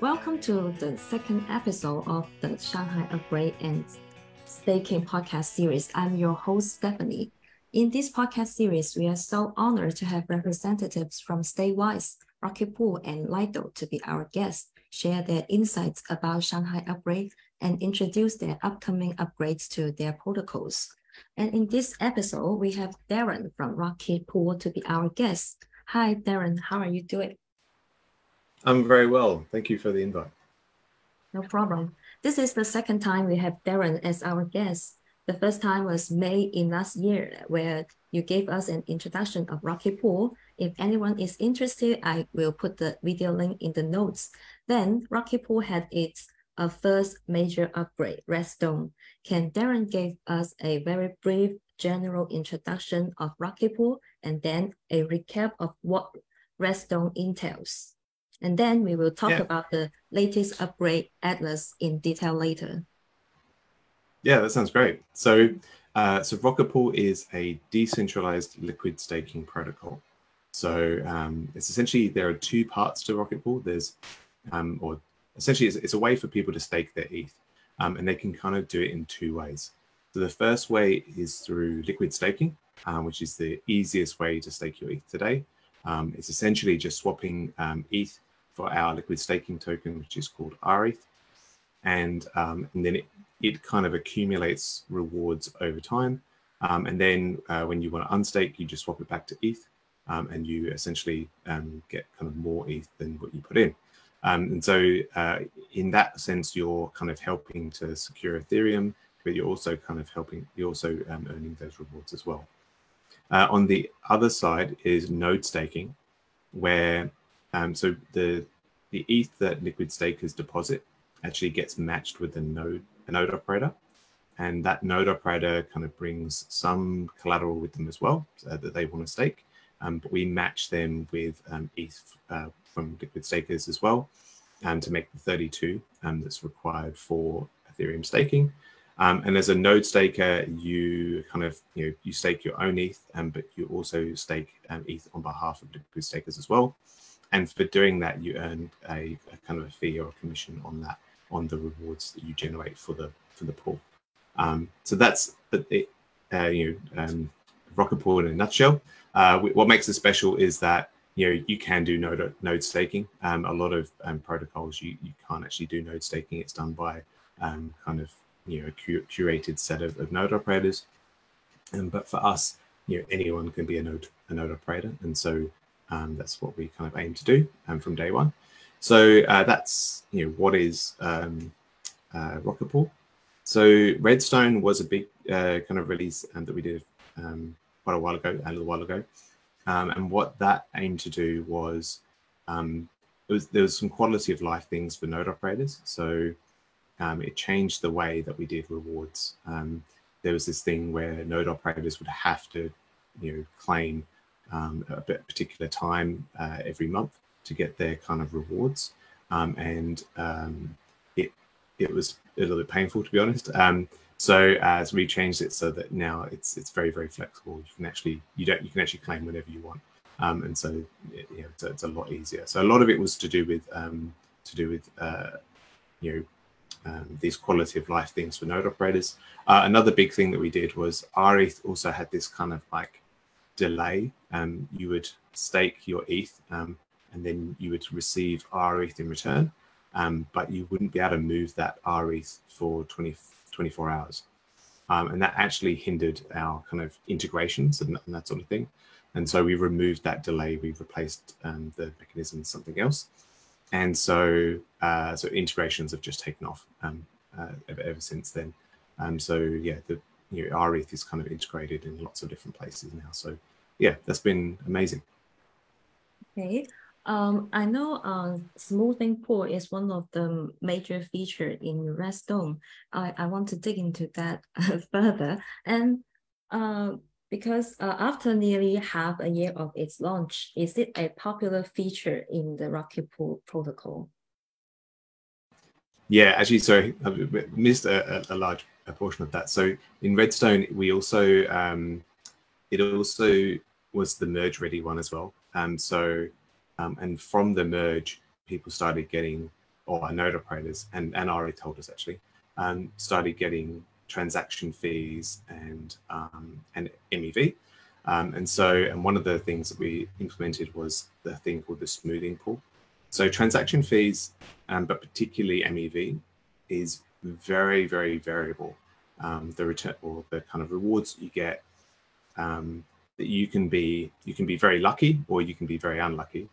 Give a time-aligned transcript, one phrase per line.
[0.00, 3.84] Welcome to the second episode of the Shanghai Upgrade and
[4.44, 5.90] Staking podcast series.
[5.94, 7.32] I'm your host, Stephanie.
[7.72, 13.00] In this podcast series, we are so honored to have representatives from StakeWise, Rocket Pool,
[13.04, 18.58] and Lido to be our guests, share their insights about Shanghai Upgrade, and introduce their
[18.62, 20.94] upcoming upgrades to their protocols.
[21.36, 25.64] And in this episode, we have Darren from Rocket Pool to be our guest.
[25.86, 26.58] Hi, Darren.
[26.68, 27.36] How are you doing?
[28.64, 29.46] I'm very well.
[29.50, 30.30] Thank you for the invite.
[31.32, 31.94] No problem.
[32.22, 34.98] This is the second time we have Darren as our guest.
[35.26, 39.60] The first time was May in last year, where you gave us an introduction of
[39.62, 40.34] Rocket Pool.
[40.58, 44.30] If anyone is interested, I will put the video link in the notes.
[44.66, 46.26] Then Rocket Pool had its
[46.58, 48.92] uh, first major upgrade, Redstone.
[49.24, 55.04] Can Darren give us a very brief general introduction of Rocket Pool and then a
[55.04, 56.10] recap of what
[56.58, 57.94] Redstone entails?
[58.42, 59.40] And then we will talk yeah.
[59.40, 62.84] about the latest upgrade Atlas in detail later.
[64.22, 65.02] Yeah, that sounds great.
[65.12, 65.50] So,
[65.94, 70.00] uh, so Rocket Pool is a decentralized liquid staking protocol.
[70.52, 73.60] So um, it's essentially there are two parts to Rocket Pool.
[73.60, 73.96] There's,
[74.52, 75.00] um, or
[75.36, 77.34] essentially, it's, it's, a way for people to stake their ETH,
[77.78, 79.72] um, and they can kind of do it in two ways.
[80.12, 84.50] So the first way is through liquid staking, um, which is the easiest way to
[84.50, 85.44] stake your ETH today.
[85.84, 88.18] Um, it's essentially just swapping um, ETH
[88.60, 91.06] for our liquid staking token, which is called RETH.
[91.84, 93.06] And, um, and then it,
[93.42, 96.20] it kind of accumulates rewards over time.
[96.60, 99.36] Um, and then uh, when you want to unstake, you just swap it back to
[99.40, 99.66] ETH.
[100.08, 103.74] Um, and you essentially um, get kind of more ETH than what you put in.
[104.22, 105.38] Um, and so, uh,
[105.72, 108.92] in that sense, you're kind of helping to secure Ethereum,
[109.24, 112.46] but you're also kind of helping, you're also um, earning those rewards as well.
[113.30, 115.94] Uh, on the other side is node staking,
[116.52, 117.10] where
[117.52, 118.44] um, so the
[118.90, 120.84] the ETH that liquid stakers deposit
[121.24, 123.72] actually gets matched with a node a node operator,
[124.38, 128.74] and that node operator kind of brings some collateral with them as well uh, that
[128.74, 129.44] they want to stake.
[129.80, 134.10] Um, but we match them with um, ETH uh, from liquid stakers as well,
[134.64, 138.52] um, to make the 32 um, that's required for Ethereum staking.
[138.98, 142.78] Um, and as a node staker, you kind of you know you stake your own
[142.78, 146.76] ETH, um, but you also stake ETH on behalf of liquid stakers as well
[147.32, 150.60] and for doing that, you earn a, a, kind of a fee or a commission
[150.64, 150.98] on that
[151.30, 153.80] on the rewards that you generate for the for the pool.
[154.36, 155.86] Um, so that's the
[156.32, 157.30] uh, you know um,
[157.76, 158.80] Rocket Pool in a nutshell.
[159.14, 163.06] Uh, what makes it special is that you know you can do node node staking.
[163.22, 166.40] Um, a lot of um, protocols you you can't actually do node staking.
[166.40, 167.02] It's done by
[167.40, 168.10] um, kind of
[168.46, 170.86] you know a curated set of, of node operators.
[171.72, 175.16] Um, but for us, you know anyone can be a node a node operator, and
[175.16, 175.50] so
[175.90, 178.32] um, that's what we kind of aim to do um, from day one.
[178.80, 181.52] So uh, that's you know what is um,
[182.14, 182.90] uh, Rocket Pool.
[183.44, 186.84] So Redstone was a big uh, kind of release um, that we did
[187.16, 189.02] um, quite a while ago, a little while ago,
[189.66, 192.00] um, and what that aimed to do was,
[192.48, 192.88] um,
[193.28, 195.80] was there was some quality of life things for node operators.
[195.84, 196.32] So
[197.00, 199.36] it changed the way that we did rewards.
[200.22, 202.70] there was this thing where node operators would have to,
[203.22, 204.06] you know, claim
[204.52, 208.92] um, a particular time uh, every month to get their kind of rewards.
[209.30, 210.76] Um, and um,
[211.16, 211.32] it
[211.78, 213.54] it was a little bit painful to be honest.
[213.54, 217.56] Um, so as we changed it so that now it's it's very very flexible.
[217.58, 219.80] You can actually you don't you can actually claim whenever you want,
[220.18, 220.82] um, and so
[221.12, 222.42] it, you know, it's, it's, a lot easier.
[222.46, 224.12] So a lot of it was to do with um,
[224.44, 225.30] to do with uh,
[226.00, 226.24] you know.
[226.86, 229.16] Um, these quality of life things for node operators.
[229.46, 232.99] Uh, another big thing that we did was RETH also had this kind of like
[233.56, 236.78] delay, um, you would stake your ETH um,
[237.12, 239.52] and then you would receive RETH in return,
[239.94, 243.16] um, but you wouldn't be able to move that RETH for 20,
[243.50, 244.22] 24 hours.
[244.88, 248.68] Um, and that actually hindered our kind of integrations and, and, that sort of thing.
[249.14, 250.56] And so we removed that delay.
[250.56, 253.06] We replaced um, the mechanism with something else.
[253.72, 257.06] And so, uh, so integrations have just taken off um,
[257.38, 258.52] uh, ever, ever since then.
[259.18, 260.00] so yeah, the
[260.30, 263.10] you know, RETH is kind of integrated in lots of different places now.
[263.12, 263.36] So
[263.78, 265.02] yeah, that's been amazing.
[266.38, 266.66] Okay.
[267.06, 272.60] Um, I know uh, smoothing pool is one of the major feature in Redstone.
[272.92, 274.44] I, I want to dig into that
[274.92, 275.42] further.
[275.64, 276.00] And
[276.50, 276.92] uh,
[277.30, 282.24] because uh, after nearly half a year of its launch, is it a popular feature
[282.30, 284.10] in the Rocket Pool protocol?
[286.08, 287.10] Yeah, actually, sorry, I
[287.54, 289.50] missed a, a, large portion of that.
[289.50, 292.02] So in Redstone, we also, um,
[292.70, 293.54] it also
[293.92, 295.32] was the merge ready one as well.
[295.54, 296.26] Um, so,
[296.78, 299.50] um, and from the merge, people started getting
[299.86, 302.20] or node operators, and, and RETH holders actually,
[302.56, 307.54] um, started getting transaction fees and um, and MEV.
[308.06, 311.80] Um, and so, and one of the things that we implemented was the thing called
[311.80, 312.60] the smoothing pool.
[313.10, 314.32] So transaction fees,
[314.68, 316.18] um, but particularly MEV,
[316.68, 318.76] is very, very variable.
[319.20, 321.62] Um, the return or the kind of rewards that you get
[322.36, 322.84] um,
[323.18, 326.48] that you can be you can be very lucky or you can be very unlucky.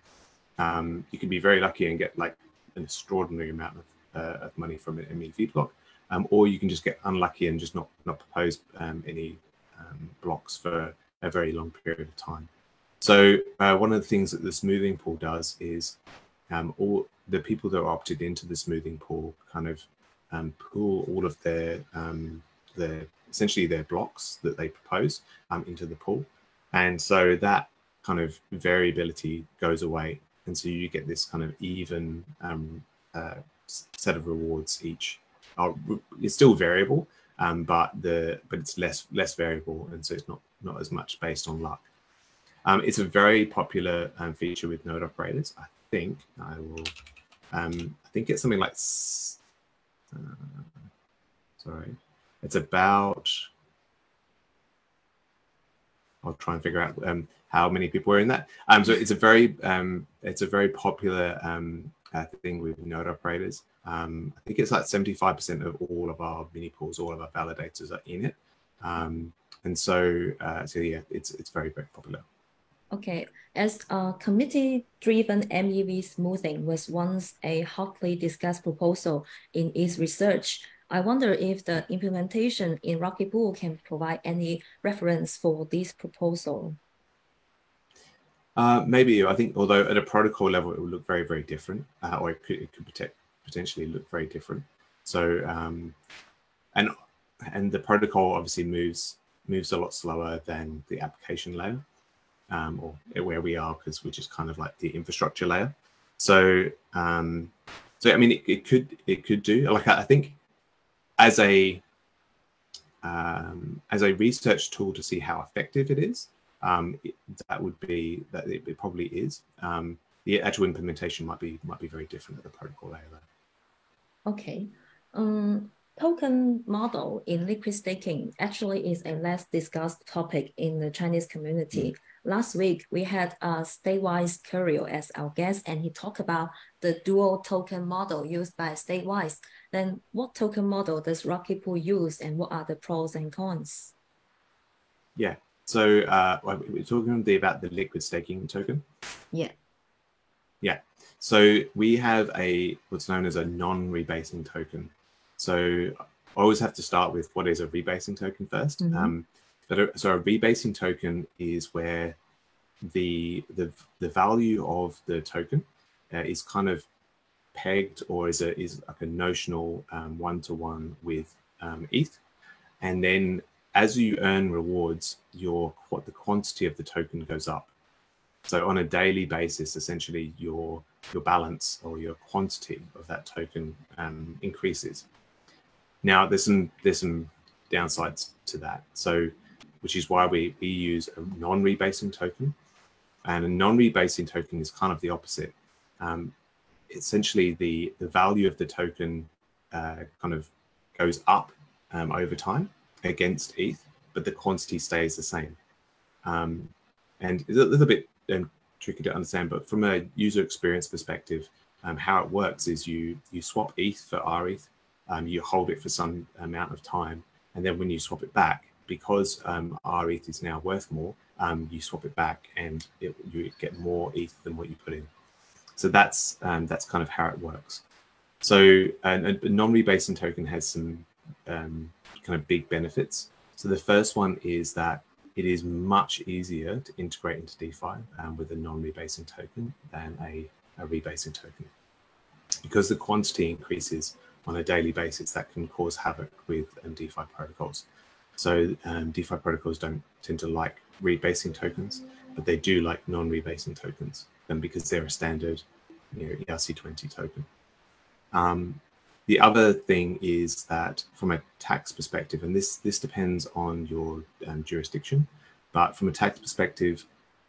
[0.57, 2.35] Um, you can be very lucky and get like
[2.75, 5.71] an extraordinary amount of, uh, of money from an MEV block,
[6.11, 9.37] um, or you can just get unlucky and just not not propose um, any
[9.79, 12.49] um, blocks for a very long period of time.
[12.99, 15.97] So uh, one of the things that the smoothing pool does is
[16.77, 19.83] all the people that are opted into the smoothing pool kind of
[20.31, 22.41] um, pool all of their um,
[22.75, 25.21] their essentially their blocks that they propose
[25.51, 26.25] um, into the pool,
[26.74, 27.69] and so that
[28.03, 32.83] kind of variability goes away, and so you get this kind of even um,
[33.13, 33.35] uh,
[33.65, 35.19] set of rewards each.
[35.57, 35.74] Uh,
[36.21, 37.07] it's still variable,
[37.39, 41.19] um, but the but it's less less variable, and so it's not not as much
[41.19, 41.81] based on luck.
[42.65, 45.53] Um, it's a very popular feature with node operators.
[45.57, 46.83] I think I will.
[47.53, 47.69] I
[48.12, 48.75] think it's something like.
[50.17, 50.81] Uh,
[51.57, 51.95] sorry,
[52.43, 53.31] it's about.
[56.23, 58.49] I'll try and figure out um, how many people are in that.
[58.67, 63.07] Um, so it's a very um, it's a very popular um, uh, thing with node
[63.07, 63.63] operators.
[63.85, 67.29] Um, I think it's like 75% of all of our mini pools, all of our
[67.29, 68.35] validators are in it.
[68.83, 69.31] Um,
[69.63, 72.21] and so, uh, so yeah, it's it's very very popular.
[72.92, 80.62] Okay, as a committee-driven MEV smoothing was once a hotly discussed proposal in its research,
[80.89, 86.78] I wonder if the implementation in Rocket Pool can provide any reference for this proposal.
[88.56, 91.86] Uh, maybe I think, although at a protocol level, it will look very, very different,
[92.01, 93.12] uh, or it could, it could
[93.44, 94.63] potentially look very different.
[95.04, 95.94] So, um,
[96.74, 96.89] and
[97.54, 99.18] and the protocol obviously moves
[99.48, 101.80] moves a lot slower than the application layer
[102.49, 105.73] um, or where we are because we're just kind of like the infrastructure layer.
[106.17, 107.51] So, um,
[107.99, 110.33] so I mean, it, it could it could do like I, think
[111.19, 111.81] as a
[113.03, 116.27] um, as a research tool to see how effective it is,
[116.61, 117.15] um, it,
[117.49, 119.41] that would be that it, it probably is.
[119.61, 123.01] Um, the actual implementation might be might be very different at the protocol layer.
[123.11, 124.31] Though.
[124.31, 124.67] Okay.
[125.13, 131.25] Um, token model in liquid staking actually is a less discussed topic in the Chinese
[131.25, 131.91] community.
[131.91, 131.95] Mm.
[132.27, 136.50] Last week, we had uh, StakeWise Curio as our guest, and he talked about
[136.81, 139.38] the dual token model used by StakeWise.
[139.71, 143.94] Then what token model does Rocket Pool use, and what are the pros and cons?
[145.15, 148.83] Yeah, so uh, we're talking about the liquid staking token.
[149.31, 149.51] Yeah.
[150.59, 150.79] Yeah.
[151.19, 154.89] So we have a what's known as a non-rebasing token.
[155.38, 158.97] So I always have to start with what is a rebasing token 1st mm-hmm.
[158.97, 159.25] um,
[159.67, 162.15] but so a rebasing token is where
[162.93, 165.63] the the the value of the token
[166.13, 166.85] uh, is kind of
[167.53, 169.83] pegged or is a is like a notional
[170.17, 172.19] one to one with um, ETH,
[172.81, 173.41] and then
[173.77, 177.69] as you earn rewards, your what the quantity of the token goes up.
[178.43, 180.81] So on a daily basis, essentially your
[181.13, 185.05] your balance or your quantity of that token um, increases.
[186.03, 187.29] Now there's some there's some
[187.71, 188.83] downsides to that.
[188.93, 189.29] So
[189.81, 192.53] which is why we, we use a non-rebasing token.
[193.25, 195.53] And a non-rebasing token is kind of the opposite.
[196.00, 196.34] Um,
[196.89, 199.27] essentially, the, the value of the token
[199.74, 200.50] uh, kind of
[200.98, 201.51] goes up
[201.91, 202.69] um, over time
[203.03, 203.81] against ETH,
[204.13, 205.55] but the quantity stays the same.
[206.25, 206.67] Um,
[207.19, 211.50] and it's a little bit um, tricky to understand, but from a user experience perspective,
[211.84, 214.67] um, how it works is you you swap ETH for RETH,
[215.10, 217.24] um, you hold it for some amount of time,
[217.55, 221.13] and then when you swap it back, because um, our ETH is now worth more,
[221.39, 224.94] um, you swap it back and it, you get more ETH than what you put
[224.94, 225.08] in.
[225.75, 227.82] So that's um, that's kind of how it works.
[228.39, 231.06] So a non-rebasing token has some
[231.48, 231.91] um,
[232.24, 233.29] kind of big benefits.
[233.56, 235.01] So the first one is that
[235.36, 240.50] it is much easier to integrate into DeFi um, with a non-rebasing token than a,
[240.82, 241.65] a rebasing token.
[242.63, 244.15] Because the quantity increases
[244.48, 247.86] on a daily basis, that can cause havoc with um, DeFi protocols.
[248.38, 252.03] So um, DeFi protocols don't tend to like rebasing tokens,
[252.36, 255.63] but they do like non-rebasing tokens, and because they're a standard,
[256.15, 257.46] you know, ERC20 token.
[258.34, 258.79] Um,
[259.25, 264.24] the other thing is that from a tax perspective, and this this depends on your
[264.46, 265.27] um, jurisdiction,
[265.74, 267.06] but from a tax perspective,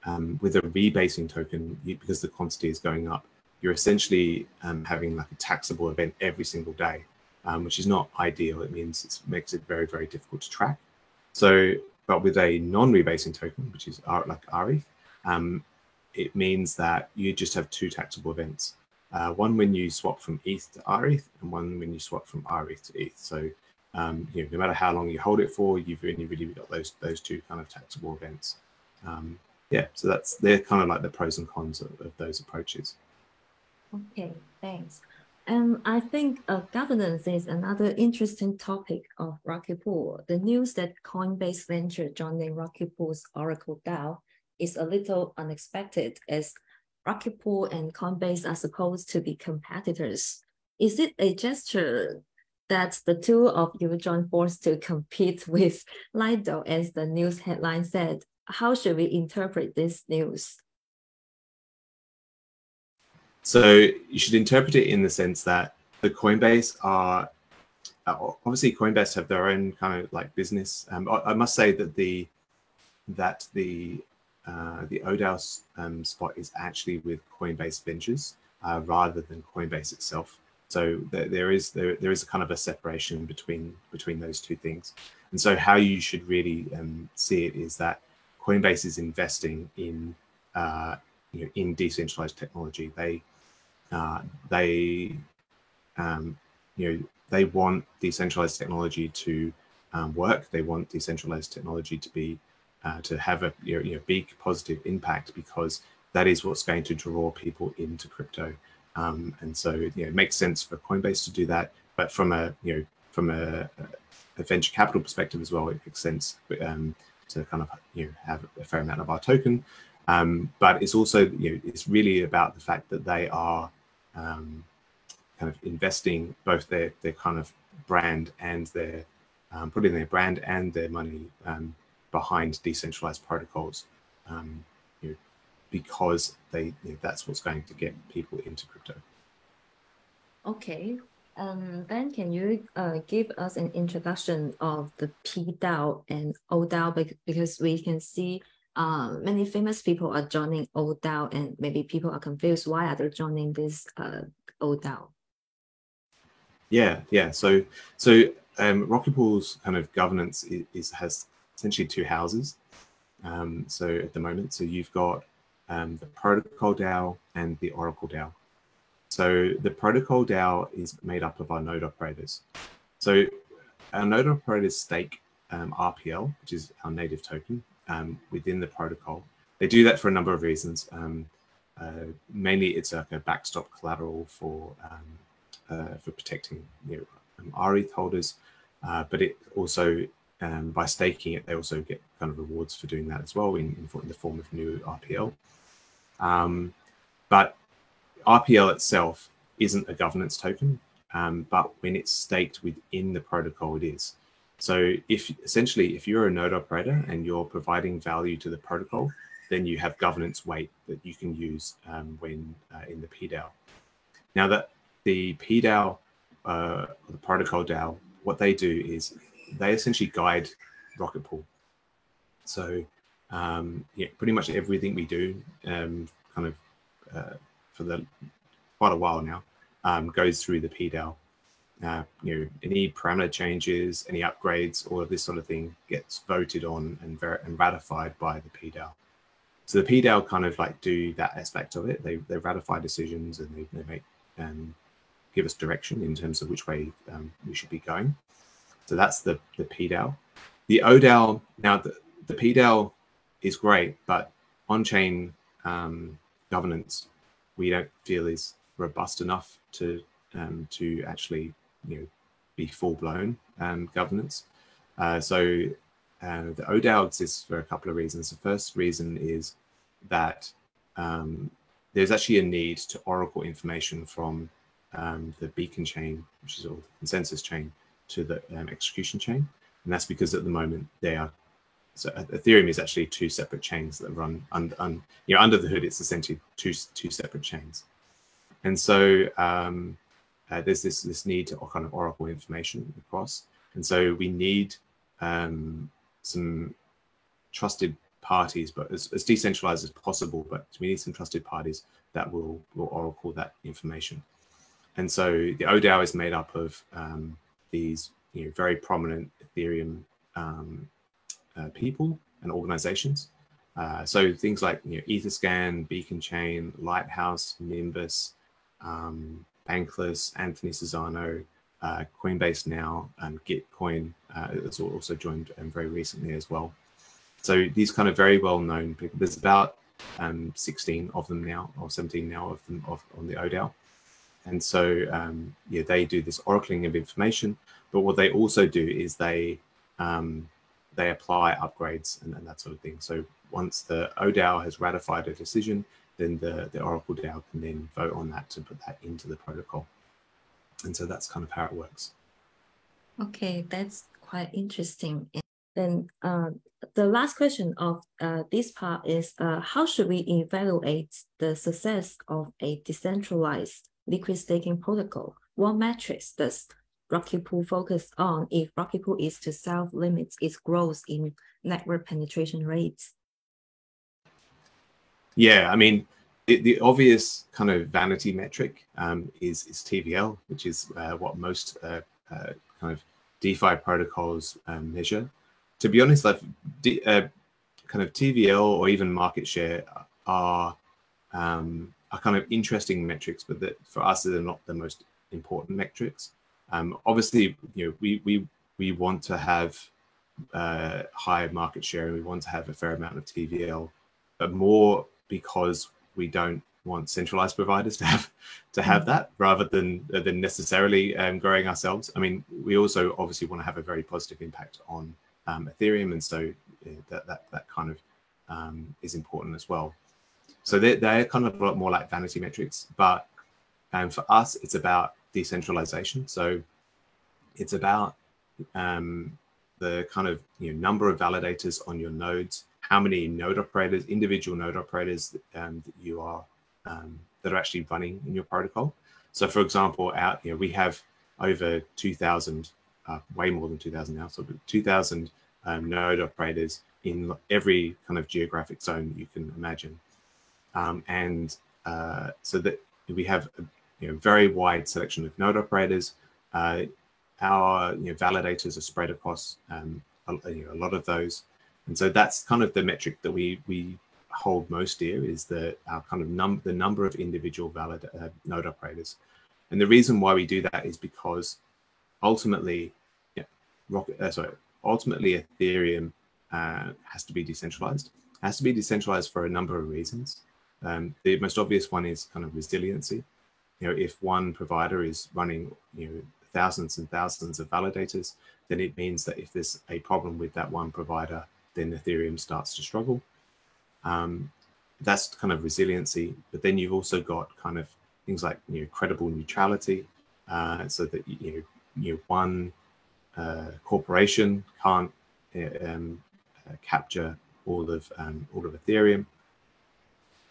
[0.07, 3.27] um, with a rebasing token, you, because the quantity is going up,
[3.61, 7.05] you're essentially um, having like a taxable event every single day,
[7.49, 8.61] um, which is not ideal.
[8.63, 10.79] It means it makes it very, very difficult to track.
[11.33, 11.73] So,
[12.07, 14.85] but with a non-rebasing token, which is like rETH,
[15.25, 15.65] um,
[16.15, 18.75] it means that you just have two taxable events.
[19.13, 22.47] Uh, one when you swap from ETH to rETH, and one when you swap from
[22.51, 23.17] rETH to ETH.
[23.17, 23.49] So,
[23.95, 26.69] um, you know, no matter how long you hold it for, you've only really got
[26.69, 28.57] those those two kind of taxable events.
[29.07, 29.39] Um,
[29.71, 32.95] yeah, so that's they're kind of like the pros and cons of, of those approaches.
[33.95, 35.01] Okay, thanks.
[35.49, 40.21] Um, I think uh, governance is another interesting topic of Rocket Pool.
[40.29, 44.19] The news that Coinbase venture joining Rocket Pool's Oracle DAO
[44.59, 46.53] is a little unexpected as
[47.07, 50.43] Rocket Pool and Coinbase are supposed to be competitors.
[50.79, 52.21] Is it a gesture
[52.69, 57.85] that the two of you join force to compete with Lido, as the news headline
[57.85, 58.19] said?
[58.45, 60.57] How should we interpret this news?
[63.49, 67.31] So you should interpret it in the sense that the Coinbase are
[68.07, 70.87] uh, obviously Coinbase have their own kind of like business.
[70.91, 72.27] Um, I, must say that the
[73.17, 74.01] that the
[74.47, 80.37] uh, the ODAO um, spot is actually with Coinbase Ventures uh, rather than Coinbase itself.
[80.69, 84.43] So there, there is there, there is a kind of a separation between between those
[84.43, 84.93] two things.
[85.31, 88.03] And so how you should really um, see it is that
[88.43, 90.15] Coinbase is investing in
[90.55, 90.97] uh,
[91.33, 92.93] you know in decentralized technology.
[92.95, 93.23] They
[93.93, 95.17] uh, they
[95.97, 96.37] um,
[96.77, 99.53] you know they want decentralized technology to
[99.93, 100.51] um, work.
[100.51, 102.39] They want decentralized technology to be
[102.85, 106.63] uh, to have a you know, you know, big positive impact because that is what's
[106.63, 108.55] going to draw people into crypto.
[108.97, 112.33] Um, and so you know, it makes sense for Coinbase to do that, but from
[112.33, 113.69] a you know from a,
[114.39, 116.95] a venture capital perspective as well, it makes sense um,
[117.29, 119.65] to kind of you know have a fair amount of our token.
[120.07, 123.71] Um, but it's also you know it's really about the fact that they are
[124.19, 124.65] um,
[125.39, 127.53] kind of investing both their their kind of
[127.87, 129.05] brand and their
[129.53, 131.75] um, putting their brand and their money um,
[132.11, 133.85] behind decentralized protocols
[134.29, 134.65] um,
[135.01, 135.17] you know,
[135.71, 138.95] because they you know, that's what's going to get people into crypto.
[140.45, 140.99] Okay.
[141.37, 147.61] Um, then can you uh, give us an introduction of the PDAO and ODAO because
[147.61, 148.43] we can see
[148.79, 153.09] uh, many famous people are joining ODAO and maybe people are confused why are they
[153.09, 154.23] joining this uh,
[154.63, 155.09] ODAO?
[156.71, 157.33] Yeah, yeah.
[157.33, 157.65] So
[157.97, 158.25] so
[158.59, 162.57] um, Rocket Pool's kind of governance is, is has essentially two houses.
[163.25, 165.25] Um, so at the moment, so you've got
[165.69, 168.33] um, the Protocol DAO and the Oracle DAO.
[169.09, 172.43] So the Protocol DAO is made up of our node operators.
[173.01, 173.25] So
[173.93, 175.21] our node operators stake
[175.51, 179.25] um, RPL, which is our native token, um, within the protocol.
[179.59, 180.89] They do that for a number of reasons.
[180.93, 181.27] Um,
[181.81, 185.19] uh, mainly, it's like a backstop collateral for um,
[185.71, 187.07] uh, for protecting you
[187.39, 188.35] know, rETH holders,
[188.83, 190.07] uh, but it also
[190.41, 193.57] um, by staking it, they also get kind of rewards for doing that as well
[193.57, 195.33] in, in, in the form of new RPL.
[196.21, 196.73] Um,
[197.29, 197.57] but
[198.27, 199.29] RPL itself
[199.59, 200.79] isn't a governance token,
[201.13, 204.15] um, but when it's staked within the protocol, it is.
[204.59, 209.11] So if essentially, if you're a node operator and you're providing value to the protocol,
[209.51, 213.47] then you have governance weight that you can use um, when uh, in the PDAO.
[214.35, 214.71] Now that
[215.05, 215.99] the PDAO,
[216.45, 219.15] uh, the protocol DAO, what they do is
[219.59, 220.51] they essentially guide
[220.99, 221.45] Rocket Pool.
[222.45, 222.85] So
[223.31, 226.55] um, yeah, pretty much everything we do, um, kind of
[227.15, 227.35] uh,
[227.73, 228.05] for the
[228.79, 229.43] quite a while now,
[229.85, 231.15] um, goes through the PDAO.
[231.83, 236.23] Uh, you know, any parameter changes, any upgrades, all of this sort of thing gets
[236.27, 238.91] voted on and, ver- and ratified by the PDAO.
[239.65, 242.03] So the PDAO kind of like do that aspect of it.
[242.03, 244.03] They, they ratify decisions and they, they make
[244.39, 244.75] um,
[245.35, 248.17] give us direction in terms of which way um, we should be going.
[248.87, 250.17] So that's the, the PDAO.
[250.67, 251.95] The ODAO, now the,
[252.27, 252.91] the PDAO
[253.43, 254.33] is great, but
[254.69, 255.33] on-chain
[255.65, 256.19] um,
[256.51, 257.09] governance,
[257.57, 260.03] we don't feel is robust enough to
[260.35, 261.55] um, to actually
[261.89, 262.07] you know
[262.57, 264.45] be full-blown um, governance.
[264.99, 265.63] Uh, so
[266.23, 268.31] uh, the ODAO exists for a couple of reasons.
[268.31, 269.55] The first reason is
[270.09, 270.53] that
[270.97, 271.51] um,
[271.95, 274.51] there's actually a need to oracle information from
[274.95, 277.73] um, the beacon chain, which is all the consensus chain,
[278.09, 279.49] to the um, execution chain.
[279.85, 281.31] And that's because at the moment they are,
[281.95, 285.69] so Ethereum is actually two separate chains that run under, un, you know, under the
[285.69, 287.85] hood, it's essentially two, two separate chains.
[288.65, 289.97] And so um,
[290.51, 293.45] uh, there's this, this need to kind of oracle information across.
[293.75, 294.75] And so we need
[295.21, 295.91] um,
[296.23, 296.75] some
[297.53, 302.31] trusted parties, but as, as, decentralized as possible, but we need some trusted parties that
[302.31, 304.23] will, will oracle that information.
[304.97, 307.37] And so the ODAO is made up of um,
[307.71, 310.01] these you know, very prominent Ethereum
[310.37, 310.89] um,
[311.57, 313.29] uh, people and organizations.
[313.77, 318.35] Uh, so things like you know, Etherscan, Beacon Chain, Lighthouse, Nimbus,
[318.81, 321.45] um, Bankless, Anthony Sassano,
[321.83, 326.73] uh, Coinbase now, and Gitcoin uh, has also joined um, very recently as well.
[327.43, 329.19] So these kind of very well known people.
[329.19, 329.77] There's about
[330.19, 333.73] um, 16 of them now, or 17 now of them of, on the ODAO.
[334.45, 337.57] And so, um, yeah, they do this oracling of information.
[337.93, 339.59] But what they also do is they
[339.99, 340.49] um,
[340.95, 342.97] they apply upgrades and, and, that sort of thing.
[343.01, 345.85] So once the ODAO has ratified a decision,
[346.19, 349.37] then the, the Oracle DAO can then vote on that to put that into the
[349.37, 349.87] protocol.
[350.85, 352.13] And so that's kind of how it works.
[353.21, 355.29] Okay, that's quite interesting.
[355.35, 355.43] And
[355.75, 356.51] then uh,
[356.95, 362.17] the last question of uh, this part is uh, how should we evaluate the success
[362.29, 365.37] of a decentralized liquid staking protocol?
[365.55, 366.67] What metrics does
[367.11, 371.35] Rocket Pool focus on if Rocket Pool is to self-limit its growth in
[371.65, 373.15] network penetration rates?
[375.39, 376.05] Yeah, I mean,
[376.49, 381.39] the, the obvious kind of vanity metric um, is, is TVL, which is uh, what
[381.39, 382.01] most uh,
[382.33, 383.05] uh, kind of
[383.41, 385.31] DeFi protocols um, measure.
[385.79, 386.41] To be honest, like
[386.83, 387.29] D, uh,
[387.87, 389.85] kind of TVL or even market share
[390.27, 390.77] are
[391.33, 395.79] um, are kind of interesting metrics, but that for us they're not the most important
[395.79, 396.33] metrics.
[396.73, 398.45] Um, obviously, you know, we we
[398.77, 399.79] we want to have
[400.53, 403.89] uh, high market share and we want to have a fair amount of TVL,
[404.39, 408.31] but more because we don't want centralized providers to have
[408.73, 409.11] to have mm-hmm.
[409.11, 412.11] that rather than than necessarily um, growing ourselves.
[412.17, 415.15] I mean, we also obviously want to have a very positive impact on
[415.47, 416.53] um, Ethereum, and so
[416.85, 417.99] yeah, that that that kind of
[418.49, 419.95] um, is important as well.
[420.65, 423.27] So they're, they're kind of a lot more like vanity metrics, but
[423.93, 426.29] um, for us, it's about decentralization.
[426.29, 426.61] So
[427.57, 428.17] it's about
[428.75, 429.39] um,
[429.79, 434.05] the kind of you know, number of validators on your nodes, how many node operators,
[434.07, 436.45] individual node operators um, that you are
[436.87, 438.95] um, that are actually running in your protocol.
[439.33, 441.03] So, for example, out you know we have
[441.41, 442.71] over 2,000,
[443.07, 445.31] uh, way more than 2,000 now, so 2,000
[445.65, 449.99] um, node operators in every kind of geographic zone that you can imagine,
[450.75, 453.63] um, and uh, so that we have a
[454.01, 456.15] you know, very wide selection of node operators.
[456.53, 456.83] Uh,
[457.41, 461.45] our you know, validators are spread across um, a, you know, a, lot of those,
[461.89, 463.99] and so that's kind of the metric that we we
[464.31, 468.29] hold most dear is the our kind of num the number of individual valid uh,
[468.45, 469.17] node operators,
[469.71, 471.57] and the reason why we do that is because
[472.23, 472.93] ultimately,
[473.35, 473.45] yeah,
[473.91, 474.51] Rocket, uh, sorry,
[474.85, 476.13] ultimately Ethereum
[476.53, 478.07] uh, has to be decentralized.
[478.07, 480.43] It has to be decentralized for a number of reasons.
[480.83, 483.25] Um, the most obvious one is kind of resiliency
[483.81, 486.23] you know, if one provider is running, you know,
[486.53, 488.35] thousands and thousands of validators,
[488.69, 491.45] then it means that if there's a problem with that one provider,
[491.79, 493.23] then Ethereum starts to struggle.
[494.05, 494.51] Um,
[495.01, 496.35] that's kind of resiliency.
[496.51, 497.89] But then you've also got kind of
[498.27, 500.07] things like you know, credible neutrality,
[500.49, 501.63] uh, so that you know,
[501.97, 502.73] you know one
[503.37, 505.13] uh, corporation can't
[505.57, 506.23] uh, um,
[506.69, 507.37] uh, capture
[507.67, 509.25] all of um, all of Ethereum.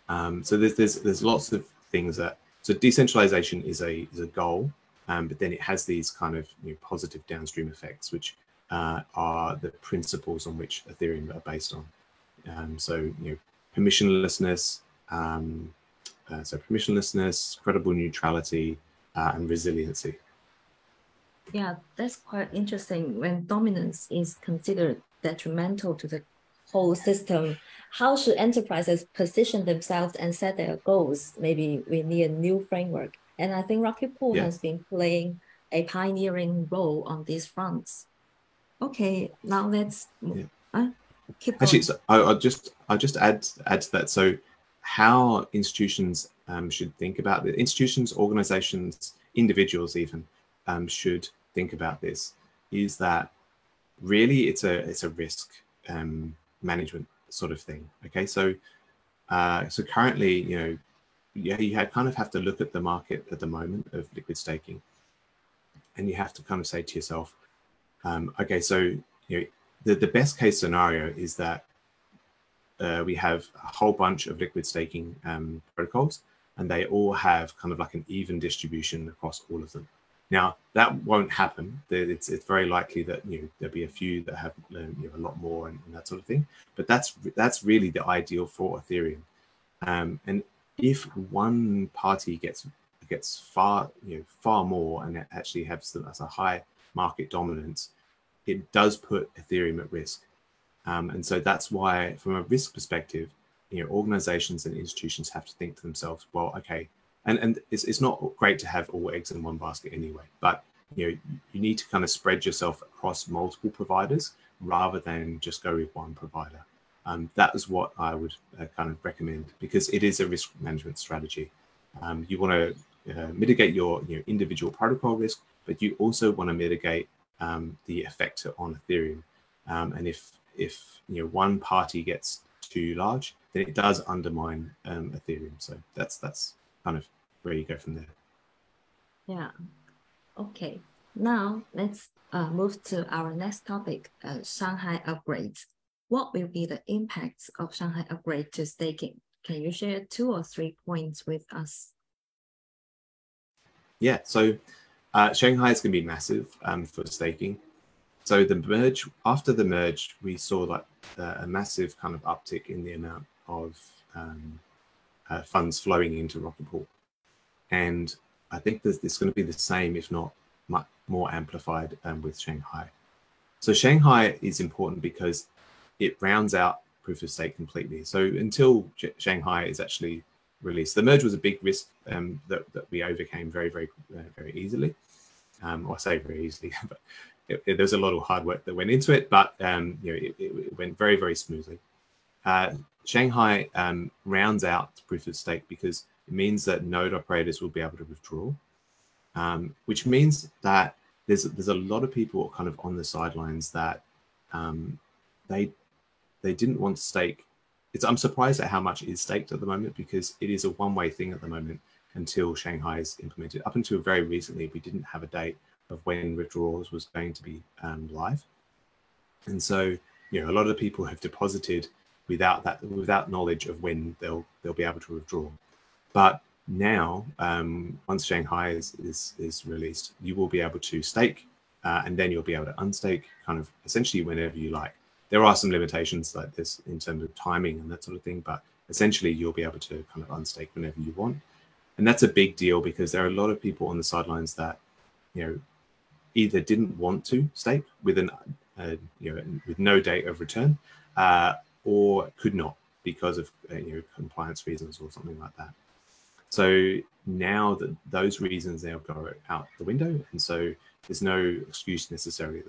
[0.10, 4.28] Um, so there's there's there's lots of things that so decentralization is a is a
[4.28, 4.72] goal,
[5.08, 8.36] um, but then it has these kind of you know, positive downstream effects, which
[8.70, 11.86] uh, are the principles on which Ethereum are based on.
[12.56, 13.38] Um, so you know,
[13.76, 15.74] permissionlessness, um,
[16.30, 18.78] uh, so permissionlessness, credible neutrality,
[19.16, 20.16] uh, and resiliency.
[21.54, 23.20] Yeah, that's quite interesting.
[23.20, 26.24] When dominance is considered detrimental to the
[26.72, 27.58] whole system,
[27.92, 31.34] how should enterprises position themselves and set their goals?
[31.40, 33.16] Maybe we need a new framework.
[33.40, 34.44] And I think Rocket Pool yeah.
[34.44, 35.40] has been playing
[35.72, 38.08] a pioneering role on these fronts.
[38.82, 40.44] Okay, now let's yeah.
[40.74, 40.90] uh,
[41.40, 44.10] keep Actually, so I, will just I'll just add add to that.
[44.10, 44.38] So,
[44.82, 50.26] how institutions um, should think about the institutions, organizations, individuals even
[50.68, 52.34] um, should think about this
[52.72, 53.32] is that
[54.02, 55.52] really it's a it's a risk
[55.90, 57.90] um, management sort of thing.
[58.06, 58.54] Okay, so
[59.30, 60.78] uh, so currently, you know,
[61.34, 64.08] yeah, you had kind of have to look at the market at the moment of
[64.16, 64.82] liquid staking,
[65.96, 67.36] and you have to kind of say to yourself,
[68.08, 68.78] um, okay, so
[69.28, 69.46] you know,
[69.84, 71.65] the the best case scenario is that
[72.80, 76.22] uh, we have a whole bunch of liquid staking um, protocols,
[76.58, 79.88] and they all have kind of like an even distribution across all of them.
[80.30, 81.82] Now that won't happen.
[81.89, 85.15] It's, it's very likely that you know there'll be a few that have you know,
[85.15, 86.46] a lot more and, and, that sort of thing.
[86.76, 89.22] But that's that's really the ideal for Ethereum.
[89.82, 90.43] Um, and
[90.78, 92.67] if one party gets
[93.10, 97.91] gets far you know far more and actually has a high market dominance,
[98.48, 100.24] it does put Ethereum at risk.
[100.86, 103.30] Um, and so that's why, from a risk perspective,
[103.70, 106.88] you know, organizations and institutions have to think to themselves, well, okay,
[107.26, 110.64] and, and it's, it's not great to have all eggs in one basket anyway, but
[110.96, 111.18] you know,
[111.52, 115.94] you need to kind of spread yourself across multiple providers rather than just go with
[115.94, 116.66] one provider.
[117.06, 120.52] Um, that is what I would uh, kind of recommend because it is a risk
[120.62, 121.52] management strategy.
[122.02, 122.54] Um, you want
[123.06, 127.10] to uh, mitigate your you know, individual protocol risk, but you also want to mitigate
[127.39, 129.23] um, the effect on Ethereum.
[129.67, 134.71] Um, and if if you know one party gets too large, then it does undermine
[134.86, 135.54] um, Ethereum.
[135.60, 137.08] So that's that's kind of
[137.43, 138.08] where you go from there.
[139.28, 139.52] Yeah.
[140.38, 140.80] Okay.
[141.15, 145.65] Now let's uh, move to our next topic: uh, Shanghai upgrades.
[146.10, 149.19] What will be the impacts of Shanghai upgrade to staking?
[149.43, 151.91] Can you share two or three points with us?
[154.00, 154.19] Yeah.
[154.23, 154.58] So
[155.18, 157.58] uh, Shanghai is going to be massive um, for staking.
[158.24, 160.86] So the merge after the merge, we saw like
[161.18, 163.80] uh, a massive kind of uptick in the amount of
[164.14, 164.60] um,
[165.32, 166.86] uh, funds flowing into Rocket Pool,
[167.72, 168.16] and
[168.52, 170.32] I think that it's going to be the same, if not
[170.68, 172.88] much more amplified, um, with Shanghai.
[173.60, 175.48] So Shanghai is important because
[176.00, 178.04] it rounds out proof of stake completely.
[178.04, 180.24] So until J- Shanghai is actually
[180.62, 184.22] released, the merge was a big risk um, that, that we overcame very, very, uh,
[184.38, 184.94] very easily.
[185.63, 187.00] Um, I say very easily, but
[187.48, 190.12] it, it, there's a lot of hard work that went into it, but um, you
[190.12, 191.80] know, it, it, went very, very smoothly.
[192.46, 192.72] Uh,
[193.06, 197.82] Shanghai um, rounds out proof of stake because it means that node operators will be
[197.82, 198.54] able to withdraw,
[199.36, 203.72] um, which means that there's there's a lot of people kind of on the sidelines
[203.72, 204.02] that
[204.54, 205.00] um,
[205.48, 205.72] they
[206.41, 207.46] they didn't want to stake.
[207.93, 210.72] It's, I'm surprised at how much is staked at the moment because it is a
[210.72, 211.80] one-way thing at the moment
[212.18, 213.62] until Shanghai is implemented.
[213.66, 215.58] Up until very recently, we didn't have a date
[215.90, 218.44] of when withdrawals was going to be um, live.
[219.46, 219.98] And so,
[220.32, 221.88] you know, a lot of people have deposited
[222.28, 225.48] without that, without knowledge of when they'll they'll be able to withdraw.
[226.12, 231.48] But now, um, once Shanghai is, is is released, you will be able to stake,
[231.84, 234.94] uh, and then you'll be able to unstake, kind of essentially whenever you like.
[235.30, 238.42] There are some limitations like this in terms of timing and that sort of thing,
[238.42, 241.38] but essentially you'll be able to kind of unstake whenever you want,
[241.98, 244.54] and that's a big deal because there are a lot of people on the sidelines
[244.56, 244.78] that,
[245.34, 245.60] you know,
[246.36, 248.30] either didn't want to stake with an
[248.78, 250.78] uh, you know with no date of return,
[251.18, 255.72] uh, or could not because of uh, you know compliance reasons or something like that.
[256.50, 260.74] So now that those reasons now go out the window, and so
[261.08, 262.62] there's no excuse necessarily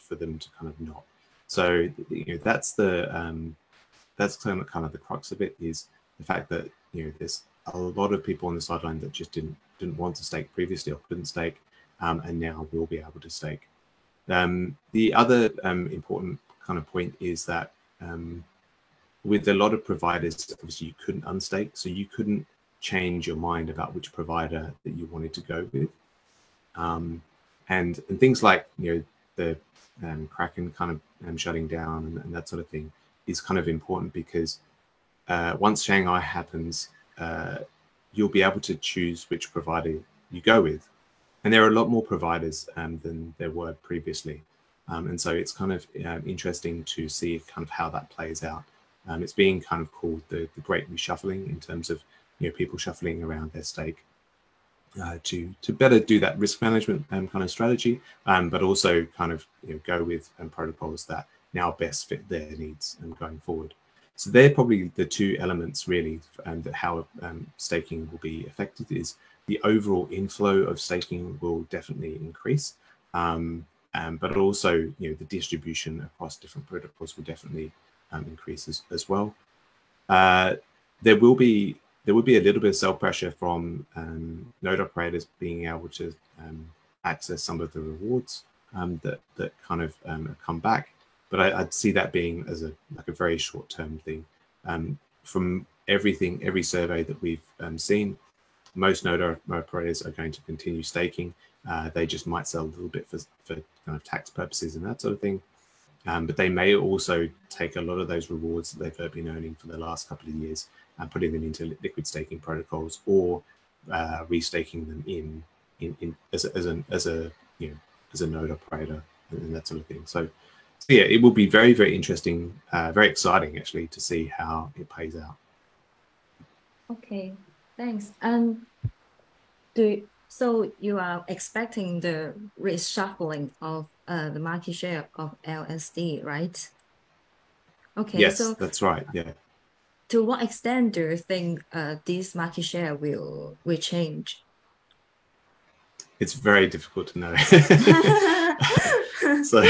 [0.00, 1.02] for them to kind of not.
[1.46, 3.54] So you know that's the um,
[4.16, 5.88] that's kind of kind of the crux of it is
[6.18, 9.32] the fact that you know there's a lot of people on the sideline that just
[9.32, 11.60] didn't didn't want to stake previously or couldn't stake
[12.00, 13.62] um, and now will be able to stake.
[14.28, 18.44] Um, the other um, important kind of point is that um,
[19.24, 22.46] with a lot of providers, obviously you couldn't unstake, so you couldn't
[22.80, 25.88] change your mind about which provider that you wanted to go with.
[26.76, 27.22] Um,
[27.68, 29.02] and, and things like you know
[29.36, 29.56] the
[30.02, 32.90] um, Kraken kind of shutting down and, and, that sort of thing
[33.26, 34.60] is kind of important because
[35.28, 36.88] uh, once Shanghai happens,
[37.20, 37.58] uh,
[38.12, 39.98] you'll be able to choose which provider
[40.30, 40.88] you go with
[41.44, 44.42] and there are a lot more providers um, than there were previously.
[44.88, 48.44] Um, and so it's kind of uh, interesting to see kind of how that plays
[48.44, 48.64] out.
[49.08, 52.02] Um, it's being kind of called the, the great reshuffling in terms of
[52.38, 54.04] you know people shuffling around their stake
[55.02, 59.06] uh, to to better do that risk management um, kind of strategy, um, but also
[59.16, 63.18] kind of you know, go with um, protocols that now best fit their needs and
[63.18, 63.74] going forward.
[64.20, 68.92] So they're probably the two elements really um, that how um, staking will be affected
[68.92, 72.74] is the overall inflow of staking will definitely increase.
[73.14, 77.72] Um, um, but also, you know, the distribution across different protocols will definitely
[78.12, 79.34] um, increase as, as well.
[80.06, 80.56] Uh,
[81.00, 84.80] there will be there will be a little bit of sell pressure from um, node
[84.80, 86.14] operators being able to
[87.06, 88.44] access some of the rewards
[89.02, 89.94] that that kind of
[90.44, 90.90] come back.
[91.30, 94.26] But I, would see that being as a like a very short term thing.
[95.24, 97.42] from everything, every survey that we've
[97.76, 98.16] seen,
[98.74, 101.34] most node operators are going to continue staking.
[101.68, 104.84] Uh, they just might sell a little bit for, for kind of tax purposes and
[104.84, 105.42] that sort of thing.
[106.06, 109.54] Um, but they may also take a lot of those rewards that they've been earning
[109.56, 113.42] for the last couple of years and putting them into liquid staking protocols or
[113.90, 115.42] uh, restaking them in,
[115.80, 117.76] in, in as, a, as, a, as a you know
[118.12, 120.02] as a node operator and that sort of thing.
[120.06, 120.28] So,
[120.80, 124.72] so yeah, it will be very very interesting, uh, very exciting actually to see how
[124.76, 125.36] it plays out.
[126.90, 127.34] Okay,
[127.80, 128.12] Thanks.
[128.20, 128.66] Um,
[129.74, 136.70] do so you are expecting the reshuffling of uh, the market share of LSD, right?
[137.96, 138.18] Okay.
[138.18, 139.06] Yes, so that's right.
[139.14, 139.32] Yeah.
[140.10, 144.44] To what extent do you think uh, this market share will will change?
[146.18, 147.34] It's very difficult to know.
[149.42, 149.62] so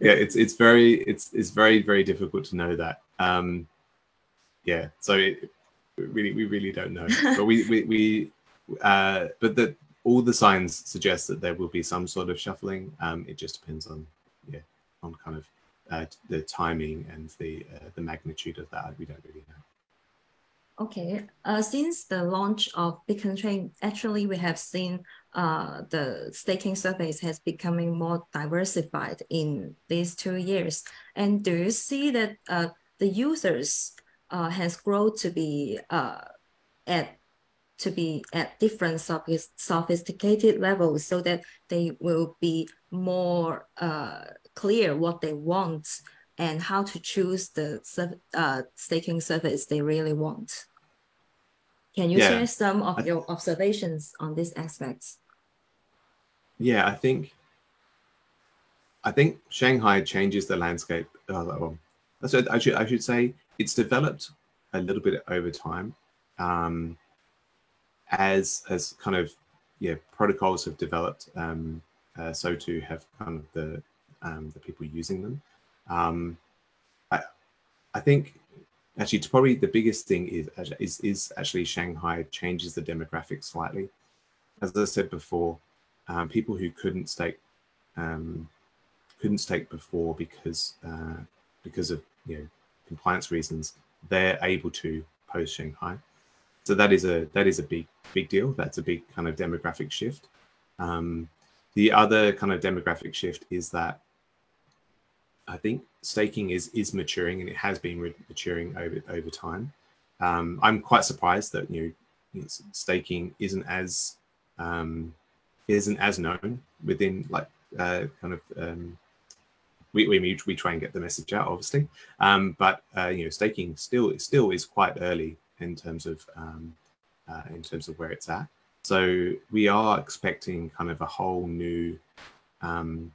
[0.00, 3.02] yeah, it's it's very it's it's very very difficult to know that.
[3.18, 3.68] Um,
[4.64, 5.50] yeah, so it,
[5.96, 8.32] really we really don't know, but we we, we
[8.80, 12.92] uh, but that all the signs suggest that there will be some sort of shuffling.
[13.00, 14.06] Um, it just depends on
[14.50, 14.60] yeah
[15.02, 15.44] on kind of
[15.90, 18.94] uh, the timing and the uh, the magnitude of that.
[18.98, 19.62] We don't really know.
[20.80, 21.26] Okay.
[21.44, 25.00] Uh, since the launch of Beacon Chain, actually we have seen
[25.34, 30.82] uh, the staking service has becoming more diversified in these two years.
[31.14, 33.92] And do you see that uh, the users
[34.30, 36.22] uh, has grown to be uh,
[36.86, 37.18] at
[37.78, 45.22] to be at different sophisticated levels so that they will be more uh, clear what
[45.22, 45.88] they want
[46.36, 47.80] and how to choose the
[48.34, 50.66] uh, staking service they really want.
[51.94, 52.28] Can you yeah.
[52.28, 55.18] share some of your observations on these aspects?
[56.58, 57.32] Yeah, I think
[59.02, 61.08] I think Shanghai changes the landscape.
[61.28, 61.78] Uh, well,
[62.26, 64.30] so I should I should say it's developed
[64.72, 65.94] a little bit over time.
[66.38, 66.96] Um,
[68.12, 69.32] as as kind of
[69.78, 71.82] yeah protocols have developed, um,
[72.18, 73.82] uh, so too have kind of the
[74.22, 75.42] um, the people using them.
[75.88, 76.36] Um,
[77.10, 77.20] I
[77.94, 78.34] I think
[79.00, 83.88] actually probably the biggest thing is is is actually Shanghai changes the demographics slightly.
[84.60, 85.58] As I said before,
[86.08, 87.38] um, people who couldn't stake
[87.96, 88.48] um,
[89.20, 91.16] couldn't stake before because uh,
[91.62, 92.46] because of you know
[92.86, 93.74] compliance reasons,
[94.08, 95.96] they're able to post Shanghai.
[96.64, 98.52] So that is a that is a big big deal.
[98.52, 100.28] That's a big kind of demographic shift.
[100.78, 101.28] Um,
[101.74, 104.00] the other kind of demographic shift is that
[105.50, 109.72] I think staking is is maturing and it has been maturing over over time.
[110.20, 111.92] Um, I'm quite surprised that you
[112.34, 114.16] know staking isn't as
[114.58, 115.12] um,
[115.66, 118.98] isn't as known within like uh, kind of um,
[119.92, 121.88] we, we we try and get the message out obviously
[122.20, 126.74] um, but uh, you know staking still still is quite early in terms of um,
[127.28, 128.46] uh, in terms of where it's at
[128.84, 131.98] so we are expecting kind of a whole new
[132.62, 133.12] um,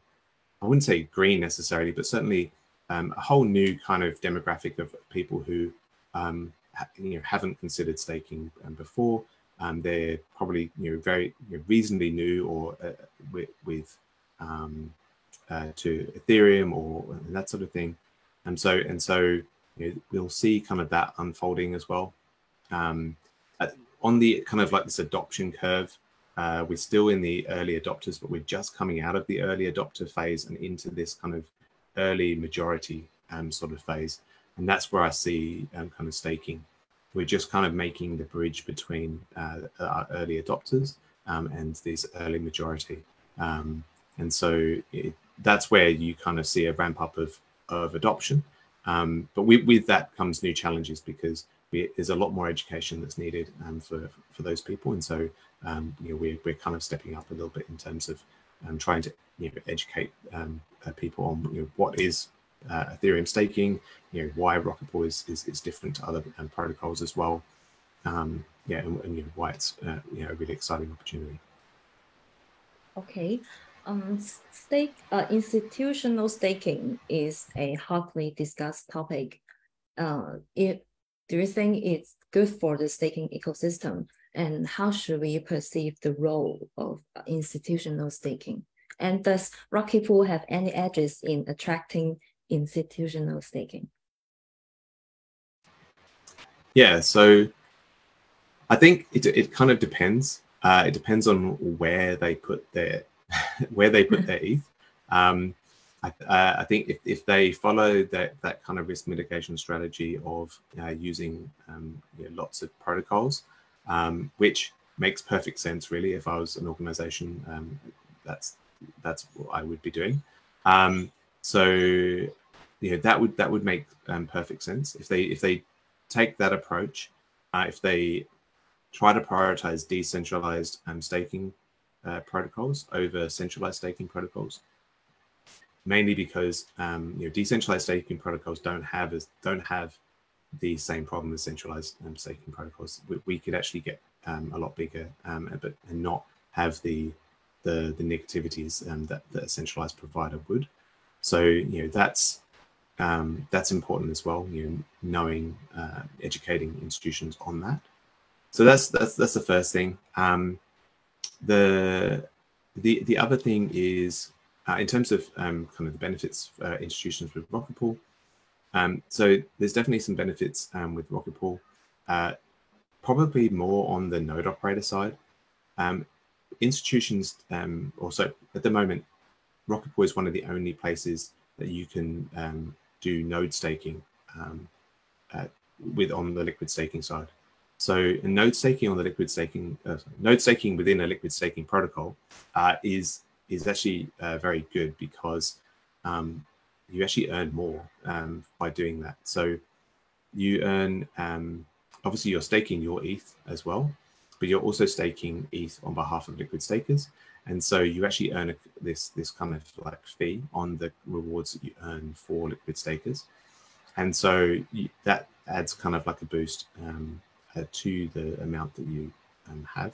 [0.65, 2.51] I wouldn't say green necessarily but certainly
[2.89, 5.71] um, a whole new kind of demographic of people who
[6.13, 6.53] um,
[6.97, 9.23] you know haven't considered staking um, before
[9.59, 12.91] um, they're probably you know very you know, reasonably new or uh,
[13.31, 13.97] with, with
[14.39, 14.93] um,
[15.49, 17.95] uh, to Ethereum or that sort of thing,
[18.45, 19.19] and so and so
[19.77, 22.13] you know, we'll see kind of that unfolding as well.
[22.71, 23.15] Um,
[24.01, 25.97] on the kind of like this adoption curve,
[26.37, 29.71] uh, we're still in the early adopters, but we're just coming out of the early
[29.71, 31.45] adopter phase and into this kind of
[31.97, 34.21] early majority um, sort of phase,
[34.57, 36.63] and that's where I see um, kind of staking
[37.15, 40.95] we're just kind of making the bridge between uh, our early adopters
[41.25, 43.01] um, and this early majority.
[43.39, 43.83] Um,
[44.19, 48.43] and so it, that's where you kind of see a ramp up of, of adoption.
[48.85, 53.01] Um, but we, with that comes new challenges because we, there's a lot more education
[53.01, 54.91] that's needed um, for, for those people.
[54.91, 55.29] And so
[55.65, 58.21] um, you know, we're, we're kind of stepping up a little bit in terms of
[58.67, 60.45] um, trying to you know, educate uh,
[60.95, 62.29] people on you know, what is
[62.69, 63.79] uh, Ethereum staking,
[64.11, 67.43] you know, why Rocket Pool is, is, is different to other um, protocols as well.
[68.05, 71.39] Um, yeah, and, and you know, why it's uh, you know a really exciting opportunity.
[72.97, 73.39] Okay,
[73.85, 74.19] um,
[74.51, 79.41] stake uh, institutional staking is a hotly discussed topic.
[79.97, 80.85] Uh, it,
[81.29, 84.07] do you think it's good for the staking ecosystem?
[84.35, 88.65] And how should we perceive the role of institutional staking?
[88.99, 92.19] And does Rocket Pool have any edges in attracting
[92.49, 93.89] institutional staking?
[96.73, 97.47] Yeah, so
[98.69, 100.41] I think it, it kind of depends.
[100.61, 103.03] Uh, it depends on where they put their
[103.73, 104.69] where they put their ETH.
[105.09, 105.55] Um,
[106.03, 110.19] I, uh, I, think if, if they follow that that kind of risk mitigation strategy
[110.25, 113.43] of uh, using um, you know, lots of protocols,
[113.87, 116.13] um, which makes perfect sense, really.
[116.13, 117.79] If I was an organization, um,
[118.25, 118.57] that's
[119.01, 120.21] that's what I would be doing.
[120.65, 125.41] Um, so you know that would that would make um, perfect sense if they if
[125.41, 125.63] they
[126.09, 127.11] take that approach,
[127.53, 128.25] uh, if they
[128.91, 131.53] try to prioritize decentralized um, staking
[132.05, 134.61] uh, protocols over centralized staking protocols,
[135.85, 139.97] mainly because um, you know decentralized staking protocols don't have as don't have
[140.59, 143.01] the same problem as centralized um, staking protocols.
[143.07, 147.11] We, we, could actually get um, a lot bigger, um, but and not have the
[147.63, 150.67] the, the negativities um, that, that a centralized provider would.
[151.21, 152.41] So you know that's
[152.99, 154.47] um, that's important as well.
[154.51, 157.79] You know, knowing, uh, educating institutions on that.
[158.51, 159.97] So that's that's that's the first thing.
[161.41, 162.27] The
[162.75, 164.31] the the other thing is
[164.67, 167.97] uh, in terms of kind of the benefits uh, institutions with Rocket Pool.
[168.75, 171.59] Um, so there's definitely some benefits um, with Rocket Pool,
[172.09, 172.33] uh,
[173.01, 175.17] probably more on the node operator side.
[175.77, 176.05] Um,
[176.61, 179.03] institutions um, also at the moment,
[179.67, 184.01] Rocket Pool is one of the only places that you can um, do node staking
[184.37, 184.67] um,
[185.33, 185.45] uh,
[185.95, 187.27] with on the liquid staking side.
[187.77, 192.15] So node staking on the liquid staking, uh, node staking within a liquid staking protocol
[192.55, 195.57] uh, is is actually uh, very good because
[196.03, 196.45] um,
[196.89, 199.17] you actually earn more um, by doing that.
[199.23, 199.57] So
[200.33, 201.65] you earn um,
[202.03, 203.91] obviously you're staking your ETH as well,
[204.39, 207.09] but you're also staking ETH on behalf of liquid stakers,
[207.47, 211.53] and so you actually earn a, this this kind of like fee on the rewards
[211.53, 213.25] that you earn for liquid stakers,
[213.97, 217.21] and so you, that adds kind of like a boost um,
[217.55, 219.11] uh, to the amount that you
[219.49, 219.93] um, have.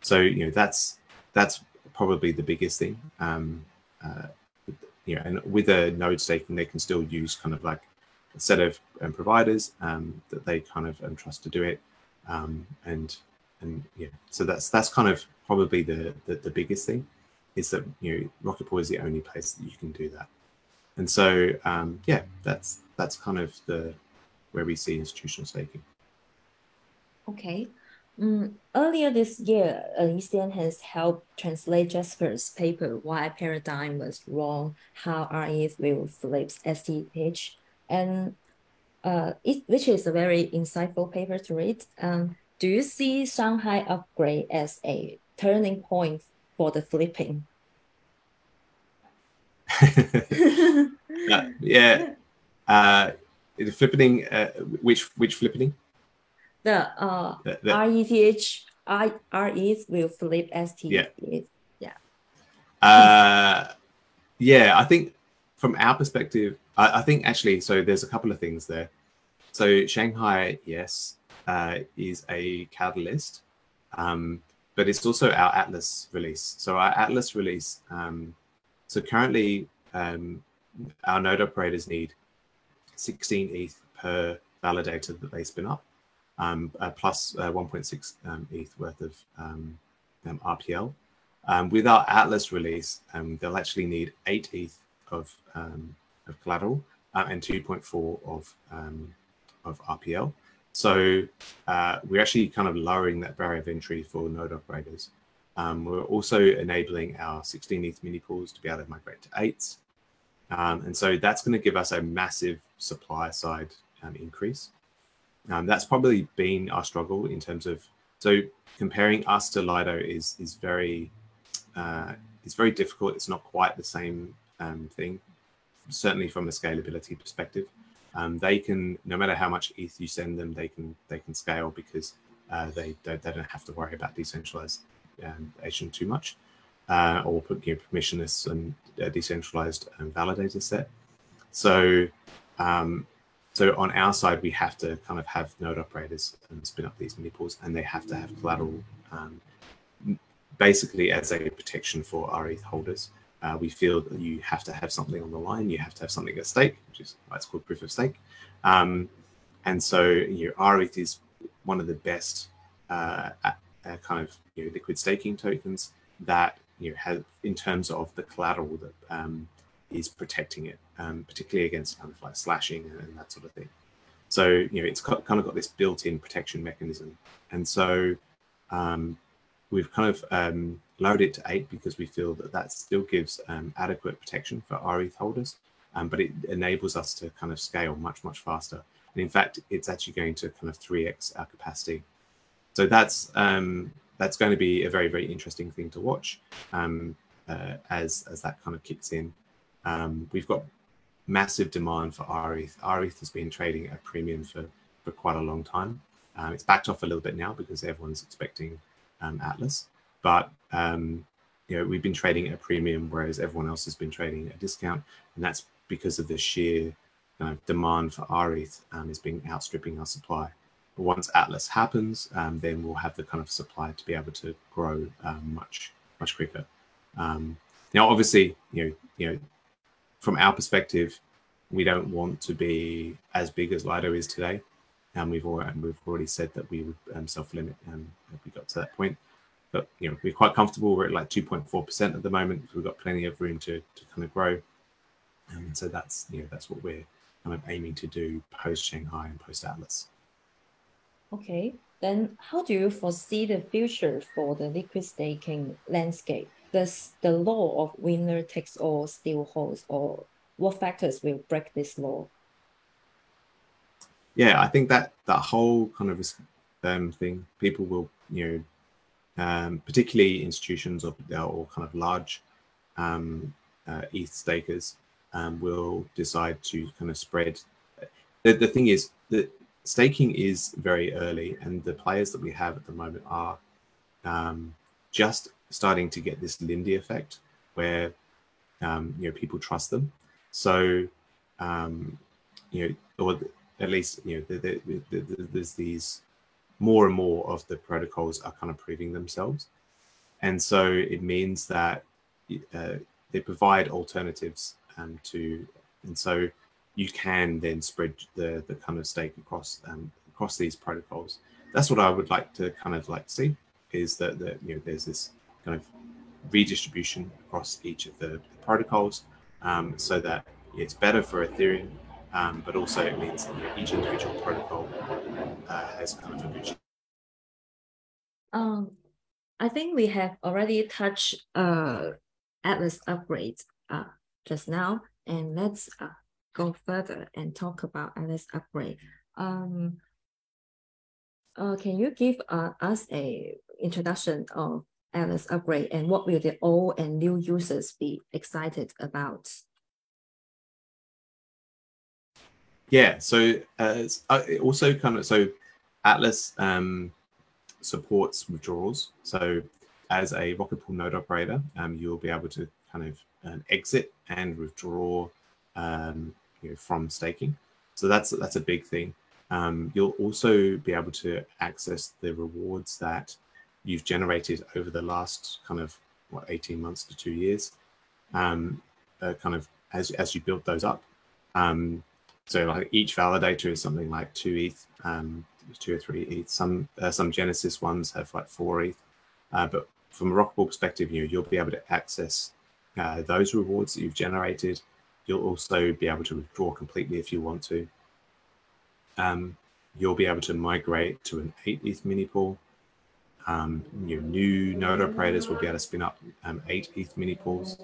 [0.00, 0.98] So you know that's
[1.32, 1.60] that's
[1.92, 2.98] probably the biggest thing.
[3.20, 3.64] Um,
[4.04, 4.28] uh,
[5.06, 7.80] you know, and with a node staking, they can still use kind of like
[8.34, 11.80] a set of um, providers um, that they kind of um, trust to do it,
[12.28, 13.16] um, and
[13.60, 17.06] and yeah, so that's that's kind of probably the, the, the biggest thing
[17.56, 20.28] is that you know Rocket Pool is the only place that you can do that,
[20.96, 23.94] and so um, yeah, that's that's kind of the
[24.52, 25.82] where we see institutional staking.
[27.28, 27.68] Okay.
[28.22, 35.28] Mm, earlier this year, ECN has helped translate Jasper's paper, Why Paradigm Was Wrong, How
[35.32, 37.56] rETH Will Flip stETH,
[37.88, 38.36] and
[39.02, 41.84] uh, it, which is a very insightful paper to read.
[42.00, 46.22] Um, do you see Shanghai upgrade as a turning point
[46.56, 47.44] for the flipping?
[49.82, 52.10] uh, yeah.
[52.68, 53.10] Uh,
[53.58, 55.74] the flipping, uh, which which flipping?
[56.62, 60.90] The uh the, the, rETH I rETH will flip ST.
[60.90, 61.06] Yeah.
[61.78, 61.92] Yeah.
[62.80, 63.72] Uh
[64.38, 65.14] yeah, I think
[65.56, 68.90] from our perspective, I, I think actually so there's a couple of things there.
[69.52, 73.42] So Shanghai, yes, uh, is a catalyst,
[73.96, 74.42] um,
[74.74, 76.54] but it's also our Atlas release.
[76.58, 78.34] So our Atlas release, um,
[78.88, 80.42] so currently um,
[81.04, 82.14] our node operators need
[82.96, 85.84] 16 ETH per validator that they spin up
[86.42, 89.78] um, uh, plus uh, 1.6 um, ETH worth of um,
[90.26, 90.92] um RPL.
[91.46, 94.78] Um, with our Atlas release, um, they'll actually need 8 ETH
[95.10, 96.82] of, of collateral
[97.14, 98.54] and 2.4 of,
[99.64, 100.32] of RPL.
[100.72, 101.22] So
[101.68, 105.10] uh, we're actually kind of lowering that barrier of entry for node operators.
[105.56, 109.76] we're also enabling our 16 ETH mini pools to be able to migrate to 8s.
[110.50, 113.70] and so that's going to give us a massive supply side
[114.14, 114.70] increase.
[115.50, 117.82] Um, that's probably been our struggle in terms of
[118.18, 118.40] so
[118.78, 121.10] comparing us to Lido is is very
[121.74, 122.12] uh,
[122.44, 123.14] it's very difficult.
[123.14, 125.20] It's not quite the same um, thing,
[125.88, 127.66] certainly from a scalability perspective.
[128.14, 131.34] Um, they can no matter how much ETH you send them, they can they can
[131.34, 132.14] scale because
[132.50, 134.82] uh, they, they, they don't have to worry about decentralization
[135.24, 136.36] um, too much,
[136.88, 138.74] uh, or put you know, permissionless and
[139.12, 140.88] decentralized um, validator set.
[141.50, 142.06] So
[142.58, 143.06] um,
[143.54, 146.96] so on our side, we have to kind of have node operators and spin up
[146.98, 149.40] these pools, and they have to have collateral, um,
[150.58, 153.10] basically as a protection for our ETH holders.
[153.42, 155.68] Uh, we feel that you have to have something on the line.
[155.68, 158.20] You have to have something at stake, which is why it's called proof of stake.
[158.64, 159.08] Um,
[159.64, 161.18] and so you know, is
[161.64, 162.48] one of the best
[162.88, 163.30] uh,
[164.02, 168.22] kind of you know, liquid staking tokens that you know have in terms of the
[168.22, 169.48] collateral that um,
[169.94, 173.68] is protecting it, um, particularly against kind of like slashing and that sort of thing.
[174.28, 177.16] So you know, it's kind of got this built-in protection mechanism,
[177.50, 178.16] and so
[178.70, 179.18] um,
[179.70, 183.40] we've kind of um, lowered it to eight because we feel that that still gives
[183.48, 185.56] um, adequate protection for our ETH holders,
[185.94, 188.82] um, but it enables us to kind of scale much much faster.
[189.14, 192.02] And in fact, it's actually going to kind of 3x our capacity.
[192.72, 196.40] So that's um, that's going to be a very very interesting thing to watch
[197.48, 199.32] uh, as as that kind of kicks in.
[199.84, 200.62] Um, we've got
[201.26, 202.76] massive demand for rETH.
[202.82, 204.64] rETH has been trading at premium for,
[205.04, 206.00] for quite a long time.
[206.36, 208.80] Um, it's backed off a little bit now because everyone's expecting
[209.20, 209.86] um, Atlas,
[210.22, 211.26] but um,
[211.68, 214.54] you know we've been trading at a premium, whereas everyone else has been trading at
[214.54, 215.02] a discount,
[215.34, 216.94] and that's because of the sheer
[217.66, 220.48] demand for rETH um, is being outstripping our supply.
[220.96, 224.32] But once Atlas happens, um, then we'll have the kind of supply to be able
[224.32, 226.64] to grow um, much much quicker.
[227.16, 227.56] Um,
[227.94, 229.38] now, obviously, you know, you know,
[230.22, 231.18] from our perspective,
[231.72, 234.62] we don't want to be as big as Lido is today,
[235.16, 238.52] and we've already we've already said that we would um, self limit um, if we
[238.52, 239.16] got to that point.
[239.72, 240.94] But you know, we're quite comfortable.
[240.94, 242.62] We're at like 2.4 percent at the moment.
[242.66, 244.60] So we've got plenty of room to to kind of grow,
[245.50, 247.04] and so that's you know that's what we're
[247.42, 250.06] kind of aiming to do post Shanghai and post Atlas.
[251.32, 256.48] Okay, then how do you foresee the future for the liquid staking landscape?
[256.72, 260.24] Does the law of winner takes all still holds, or
[260.56, 262.28] what factors will break this law?
[264.34, 266.32] Yeah, I think that that whole kind of
[266.82, 272.42] um, thing, people will, you know, um, particularly institutions or, or kind of large
[272.96, 273.54] um,
[273.86, 274.96] uh, ETH stakers
[275.32, 277.60] um, will decide to kind of spread.
[278.42, 279.50] The, the thing is that
[279.84, 283.58] staking is very early, and the players that we have at the moment are
[284.24, 284.74] um,
[285.10, 287.38] just starting to get this Lindy effect,
[287.74, 288.12] where
[288.80, 290.12] um, you know people trust them.
[290.50, 291.06] So
[291.58, 292.18] um,
[292.70, 293.40] you know, or
[293.80, 296.22] at least you know, the, the, the, there's these
[296.78, 299.68] more and more of the protocols are kind of proving themselves,
[300.40, 302.04] and so it means that
[302.74, 302.94] uh,
[303.30, 305.66] they provide alternatives um, to,
[306.04, 306.48] and so
[306.94, 311.38] you can then spread the the kind of stake across um, across these protocols.
[311.72, 313.56] That's what I would like to kind of like see
[313.92, 315.30] is that that you know there's this
[315.64, 315.86] kind of
[316.50, 319.24] redistribution across each of the, protocols,
[319.62, 320.46] um, so that
[320.76, 321.90] it's better for Ethereum,
[322.32, 324.88] um, but also it means that each individual protocol
[325.68, 326.76] uh, has kind of a good.
[328.52, 328.92] Um,
[329.58, 332.10] I think we have already touched uh,
[332.62, 334.04] Atlas upgrades uh,
[334.44, 336.08] just now, and let's uh,
[336.54, 338.98] go further and talk about Atlas upgrade.
[339.36, 339.98] Um,
[341.56, 344.84] uh, can you give uh, us a introduction of
[345.14, 349.52] Atlas upgrade and what will the old and new users be excited about?
[352.90, 355.48] Yeah, so uh, uh also kind of so
[356.04, 357.12] Atlas um,
[357.80, 359.12] supports withdrawals.
[359.22, 359.62] So
[360.10, 364.12] as a Rocket Pool node operator, um, you'll be able to kind of um, exit
[364.28, 365.28] and withdraw
[365.74, 367.56] um, you know, from staking.
[367.94, 369.14] So that's that's a big thing.
[369.50, 373.36] Um, you'll also be able to access the rewards that
[373.84, 375.98] you've generated over the last kind of
[376.30, 377.72] what 18 months to two years,
[378.34, 378.80] um,
[379.20, 381.02] uh, kind of as as you build those up.
[381.54, 382.02] Um,
[382.46, 385.44] so like each validator is something like two ETH, um,
[385.78, 386.48] two or three ETH.
[386.48, 388.96] Some uh, some Genesis ones have like four ETH,
[389.52, 392.52] uh, but from a Pool perspective, you you'll be able to access
[392.96, 394.80] uh, those rewards that you've generated
[395.26, 397.86] You'll also be able to withdraw completely if you want to.
[399.16, 399.56] Um,
[399.98, 402.58] you'll be able to migrate to an 8 ETH mini pool.
[403.46, 407.34] Um, your new node operators will be able to spin up um, 8 ETH mini
[407.34, 407.78] pools.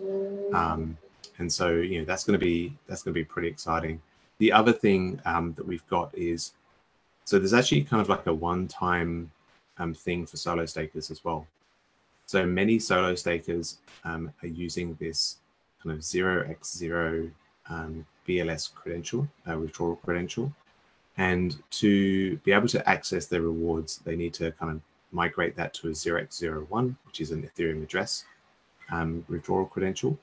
[0.53, 0.97] Um,
[1.39, 4.01] and so, you know, that's going to be that's going to be pretty exciting.
[4.39, 6.53] The other thing um, that we've got is
[7.25, 9.31] so there's actually kind of like a one-time
[9.79, 11.47] um, thing for solo stakers as well.
[12.27, 15.37] So many solo stakers um, are using this
[15.83, 17.31] kind of 0x0
[17.69, 20.53] um, BLS credential, uh, withdrawal credential.
[21.17, 24.81] And to be able to access their rewards, they need to kind of
[25.13, 28.25] migrate that to a 0x01, which is an Ethereum address
[28.91, 30.19] um, withdrawal credential.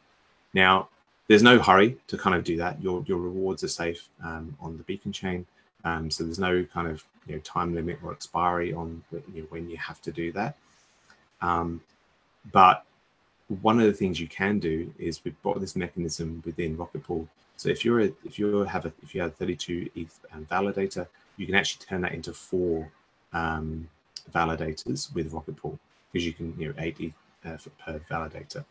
[0.53, 0.89] Now,
[1.27, 2.81] there's no hurry to kind of do that.
[2.81, 5.45] Your, your rewards are safe um, on the beacon chain.
[5.83, 9.69] Um, so there's no kind of you know, time limit or expiry on you when
[9.69, 10.55] you have to do that.
[11.41, 11.81] Um,
[12.51, 12.85] but
[13.61, 17.27] one of the things you can do is we've got this mechanism within Rocket Pool.
[17.57, 20.19] So if you're a, if you have a if you have 32 ETH
[20.49, 21.07] validator,
[21.37, 22.91] you can actually turn that into four
[23.33, 23.87] um,
[24.33, 25.79] validators with Rocket Pool
[26.11, 27.13] because you can you know eight ETH
[27.45, 28.63] uh, per validator.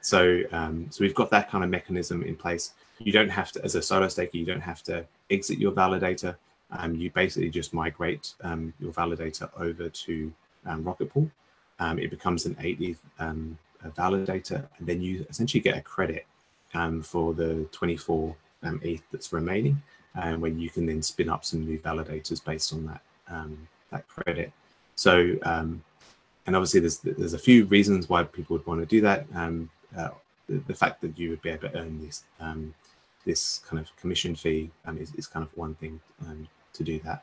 [0.00, 2.72] So um, so we've got that kind of mechanism in place.
[2.98, 6.36] You don't have to, as a solo staker, you don't have to exit your validator.
[6.70, 10.32] Um, you basically just migrate um, your validator over to
[10.64, 11.30] um, Rocket Pool.
[11.78, 13.58] Um, it becomes an 80 um,
[13.96, 16.26] validator, and then you essentially get a credit
[17.02, 19.82] for the 24 um, ETH that's remaining,
[20.14, 23.02] and when you can then spin up some new validators based on that
[23.90, 24.52] that credit.
[24.96, 25.82] So, um,
[26.46, 29.26] and obviously there's there's a few reasons why people would want to do that.
[29.34, 30.10] Um, uh,
[30.48, 32.74] the, the, fact that you would be able to earn this um,
[33.24, 36.00] this kind of commission fee is, is kind of one thing
[36.72, 37.22] to do that.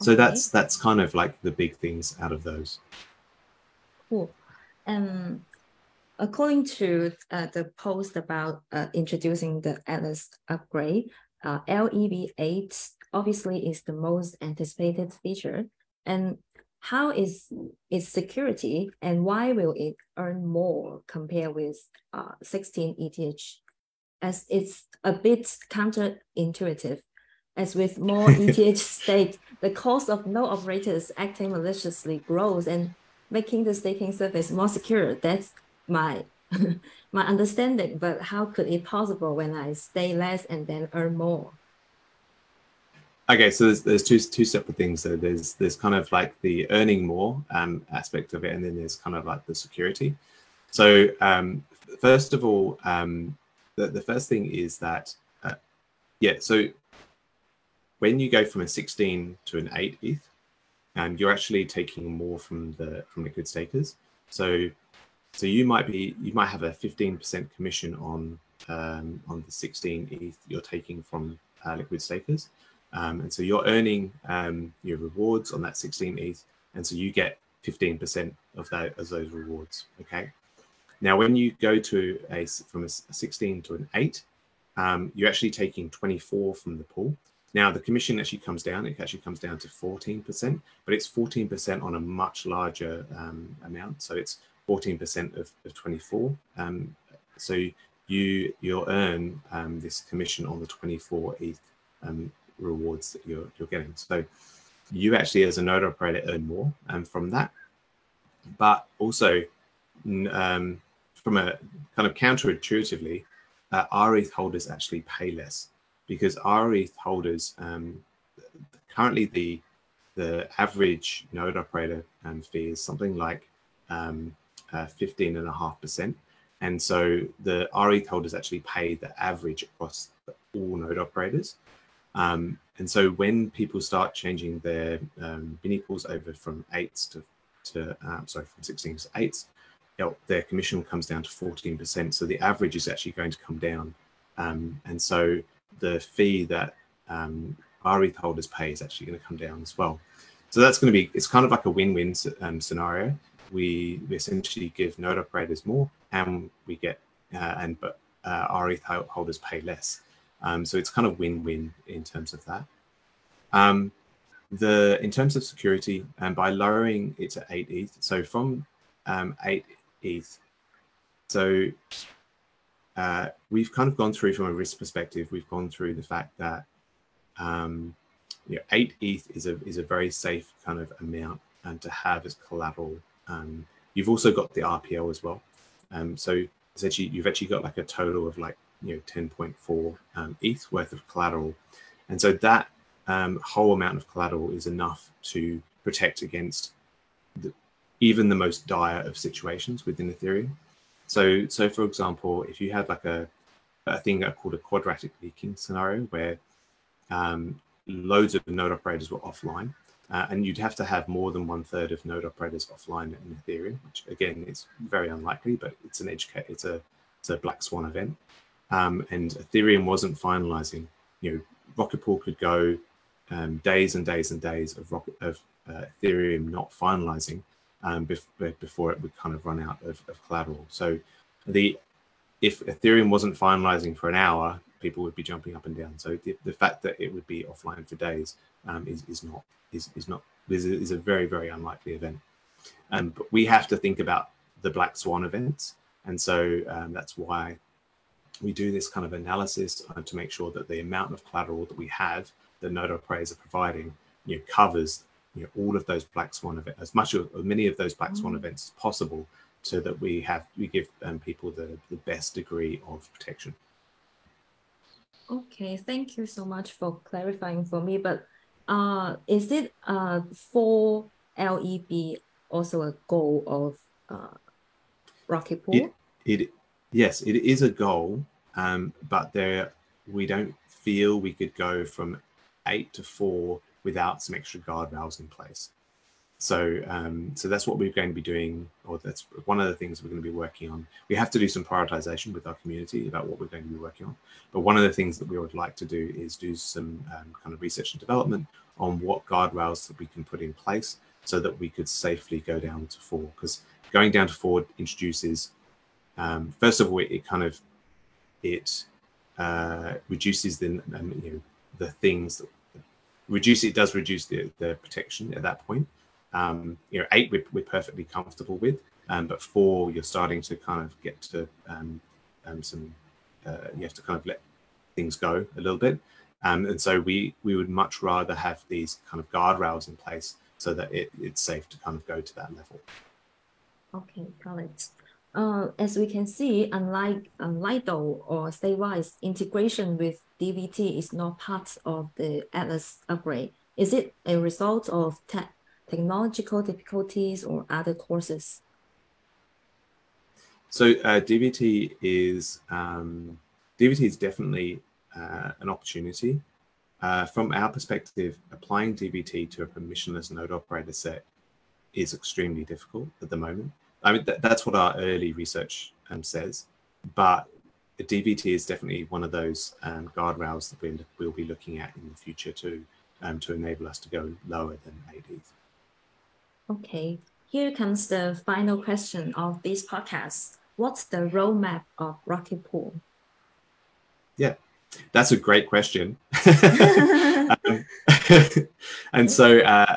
[0.00, 2.80] So that's that's kind of like the big things out of those.
[4.08, 4.30] Cool.
[4.86, 5.44] Um,
[6.18, 11.10] according to uh, the post about uh, introducing the Atlas upgrade,
[11.44, 15.66] uh, LEB8 obviously is the most anticipated feature.
[16.06, 16.38] And
[16.80, 17.46] how is
[17.90, 21.78] its security and why will it earn more compared with
[22.12, 23.40] uh, 16 ETH?
[24.20, 27.00] As it's a bit counterintuitive.
[27.56, 32.94] As with more ETH staked, the cost of node operators acting maliciously grows and
[33.30, 35.14] making the staking service more secure.
[35.14, 35.52] That's
[35.86, 36.24] my
[37.12, 37.98] my understanding.
[37.98, 41.52] But how could it possible when I stay less and then earn more?
[43.30, 45.00] Okay, so there's, there's two two separate things.
[45.00, 48.76] So there's there's kind of like the earning more um, aspect of it, and then
[48.76, 50.14] there's kind of like the security.
[50.70, 51.64] So um,
[52.00, 53.36] first of all, um,
[53.76, 55.14] the the first thing is that
[55.44, 55.54] uh,
[56.20, 56.34] yeah.
[56.40, 56.66] So
[58.00, 60.28] when you go from a 16 to an 8 ETH,
[60.96, 63.96] um, you're actually taking more from the from liquid stakers.
[64.30, 64.68] So
[65.32, 70.08] so you might be you might have a 15% commission on um, on the 16
[70.10, 72.48] ETH you're taking from uh, liquid stakers.
[72.92, 77.12] Um, and so you're earning um, your rewards on that 16 ETH, and so you
[77.12, 79.86] get 15% of that as those rewards.
[80.00, 80.30] Okay.
[81.00, 84.22] Now, when you go to a from a 16 to an 8,
[84.76, 87.16] um, you're actually taking 24 from the pool.
[87.54, 88.86] Now, the commission actually comes down.
[88.86, 94.00] It actually comes down to 14%, but it's 14% on a much larger um, amount.
[94.00, 94.38] So it's
[94.68, 96.34] 14% of, of 24.
[96.56, 96.96] Um,
[97.36, 97.54] so
[98.06, 101.60] you you'll earn um, this commission on the 24 ETH
[102.02, 102.32] um,
[102.62, 103.92] rewards that you're, you're getting.
[103.96, 104.24] So
[104.90, 107.50] you actually, as a node operator, earn more um, from that.
[108.58, 109.42] But also,
[110.06, 110.80] um,
[111.14, 111.58] from a
[111.94, 113.24] kind of counterintuitively,
[113.70, 115.68] uh, rETH holders actually pay less
[116.06, 118.02] because rETH holders um,
[118.94, 119.60] currently the
[120.14, 123.48] the average node operator um, fee is something like
[123.88, 124.36] um,
[124.72, 126.14] uh, 15 and a half percent.
[126.60, 130.10] And so the rETH holders actually pay the average across
[130.54, 131.56] all node operators.
[132.14, 137.22] Um, and so when people start changing their um, mini pools over from eights to,
[137.64, 139.46] to um, sorry, from 16 to eights,
[139.98, 142.14] you know, their commission comes down to 14%.
[142.14, 143.94] So the average is actually going to come down.
[144.38, 145.42] Um, and so
[145.80, 146.74] the fee that
[147.08, 150.00] um, rETH holders pay is actually going to come down as well.
[150.50, 153.14] So that's going to be, it's kind of like a win-win um, scenario.
[153.50, 156.98] We, we essentially give node operators more and we get,
[157.34, 160.00] uh, and but uh, rETH holders pay less.
[160.42, 162.64] Um, so it's kind of win-win in terms of that.
[163.52, 163.92] Um,
[164.50, 168.66] the in terms of security, and um, by lowering it to eight ETH, so from
[169.06, 169.64] um, eight
[170.02, 170.38] ETH,
[171.28, 171.70] so
[172.96, 175.32] uh, we've kind of gone through from a risk perspective.
[175.32, 176.64] We've gone through the fact that
[177.38, 177.94] um,
[178.48, 181.90] you know, eight ETH is a is a very safe kind of amount and to
[181.90, 182.96] have as collateral.
[183.28, 185.40] Um, you've also got the RPL as well.
[185.90, 186.42] Um, so
[186.76, 190.92] essentially, you've actually got like a total of like you know 10.4 um, ETH worth
[190.92, 191.54] of collateral,
[192.08, 192.68] and so that
[193.06, 196.72] um, whole amount of collateral is enough to protect against
[197.40, 197.52] the,
[198.00, 200.50] even the most dire of situations within Ethereum.
[201.06, 203.28] So, so for example, if you had like a,
[203.86, 206.38] a thing called a quadratic leaking scenario where
[207.10, 209.74] um, loads of node operators were offline,
[210.10, 213.40] uh, and you'd have to have more than one third of node operators offline in
[213.46, 216.80] Ethereum, which again is very unlikely, but it's an edge case, it's a
[217.18, 218.16] it's a black swan event
[218.72, 220.86] um, and Ethereum wasn't finalizing.
[221.20, 221.40] You know,
[221.76, 222.76] Rocket Pool could go
[223.30, 227.42] um, days and days and days of, of uh, Ethereum not finalizing
[227.82, 230.66] um, bef- before it would kind of run out of, of, collateral.
[230.68, 230.98] So
[231.46, 231.78] the
[232.40, 235.96] if Ethereum wasn't finalizing for an hour, people would be jumping up and down.
[235.98, 239.42] So the, the fact that it would be offline for days um, is, is not
[239.72, 242.18] is, is not is a, is a very very unlikely event.
[242.90, 244.30] Um, but we have to think about
[244.62, 247.58] the black swan events, and so um, that's why
[248.42, 251.76] we do this kind of analysis to make sure that the amount of collateral that
[251.76, 252.30] we have
[252.60, 253.94] that node operators are providing
[254.26, 257.66] you know, covers you know, all of those black swan events, as much of many
[257.66, 258.36] of those black swan mm.
[258.36, 259.26] events as possible,
[259.62, 263.54] so that we have we give um, people the, the best degree of protection.
[265.30, 267.96] Okay, thank you so much for clarifying for me.
[267.96, 268.26] But
[268.68, 271.06] uh, is it uh, for
[271.38, 272.18] LEB
[272.50, 273.78] also a goal of
[274.10, 274.36] uh,
[275.28, 275.74] Rocket Pool?
[275.74, 275.92] It,
[276.26, 276.50] it
[276.90, 278.26] yes, it is a goal,
[278.56, 279.72] um, but there
[280.10, 282.20] we don't feel we could go from
[282.68, 285.70] eight to four without some extra guardrails in place.
[286.38, 289.76] So, um, so that's what we're going to be doing, or that's one of the
[289.76, 290.84] things we're going to be working on.
[291.08, 293.76] We have to do some prioritization with our community about what we're going to be
[293.76, 294.16] working on.
[294.52, 297.32] But one of the things that we would like to do is do some um,
[297.40, 301.38] kind of research and development on what guardrails that we can put in place so
[301.38, 303.30] that we could safely go down to four.
[303.36, 303.60] Because
[303.92, 305.52] going down to four introduces,
[306.18, 307.60] um, first of all, it, it kind of
[308.42, 308.84] it
[309.38, 311.40] uh, reduces the um, you know
[311.78, 312.48] the things that
[313.28, 315.86] reduce it does reduce the, the protection at that point.
[316.32, 318.76] Um, you know, eight we're, we're perfectly comfortable with,
[319.08, 322.00] um, but four you're starting to kind of get to um,
[322.46, 322.94] um some.
[323.44, 324.40] Uh, you have to kind of let
[324.94, 325.98] things go a little bit,
[326.44, 330.36] um, and so we we would much rather have these kind of guardrails in place
[330.58, 332.80] so that it, it's safe to kind of go to that level.
[333.94, 334.88] Okay, got it.
[335.34, 341.76] Uh, as we can see, unlike Lido or StakeWise, integration with DVT is not part
[341.86, 343.52] of the Atlas upgrade.
[343.76, 345.40] Is it a result of te
[345.88, 348.60] technological difficulties or other causes?
[350.68, 353.38] So uh, DVT is um,
[353.78, 354.80] DVT is definitely
[355.16, 356.42] uh, an opportunity.
[357.00, 361.24] Uh, from our perspective, applying DVT to a permissionless node operator set
[361.94, 363.72] is extremely difficult at the moment.
[364.04, 366.66] I mean, th that's what our early research um, says,
[367.14, 367.46] but
[367.96, 371.92] the DVT is definitely one of those um, guardrails that we'll, we'll, be looking at
[371.96, 372.84] in the future to
[373.22, 375.52] um, to enable us to go lower than ADs.
[376.70, 380.56] Okay, here comes the final question of this podcast.
[380.76, 382.94] What's the roadmap of Rocket Pool?
[384.36, 384.54] Yeah,
[385.12, 386.16] that's a great question.
[387.66, 387.84] um,
[389.12, 389.96] and so uh,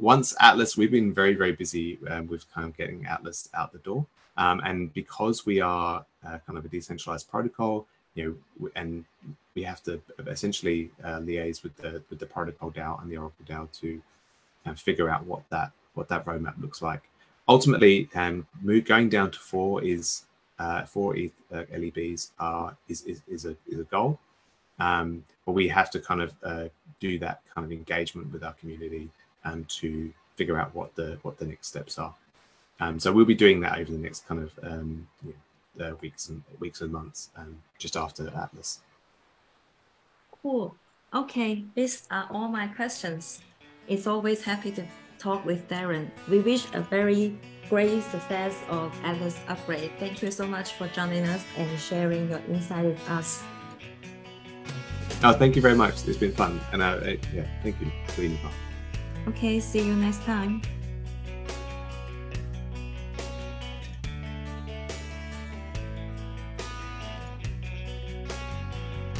[0.00, 3.78] once Atlas, we've been very, very busy um, with kind of getting Atlas out the
[3.78, 4.06] door.
[4.36, 9.04] Um, and because we are uh, kind of a decentralized protocol, you know, and
[9.54, 13.44] we have to essentially uh, liaise with the with the protocol DAO and the Oracle
[13.46, 14.00] DAO to
[14.66, 17.02] of figure out what that what that roadmap looks like.
[17.48, 18.46] Ultimately, um,
[18.84, 20.24] going down to four is
[20.58, 24.18] uh, four ETH, uh, LEBs are is, is, is a is a goal,
[24.78, 26.64] um, but we have to kind of uh,
[27.00, 29.10] do that kind of engagement with our community
[29.46, 32.14] and to figure out what the what the next steps are.
[32.78, 35.34] Um, so we'll be doing that over the next kind of um, you
[35.78, 38.80] know, uh, weeks and weeks and months, um, just after Atlas.
[40.42, 40.74] Cool.
[41.14, 43.40] Okay, these are all my questions.
[43.88, 44.84] It's always happy to
[45.18, 46.10] talk with Darren.
[46.28, 47.38] We wish a very
[47.70, 49.90] great success of Atlas upgrade.
[49.98, 53.42] Thank you so much for joining us and sharing your insight with us.
[55.22, 56.06] Oh, thank you very much.
[56.06, 57.00] It's been fun, and uh,
[57.32, 58.52] yeah, thank you for being part.
[59.28, 60.62] Okay, see you next time.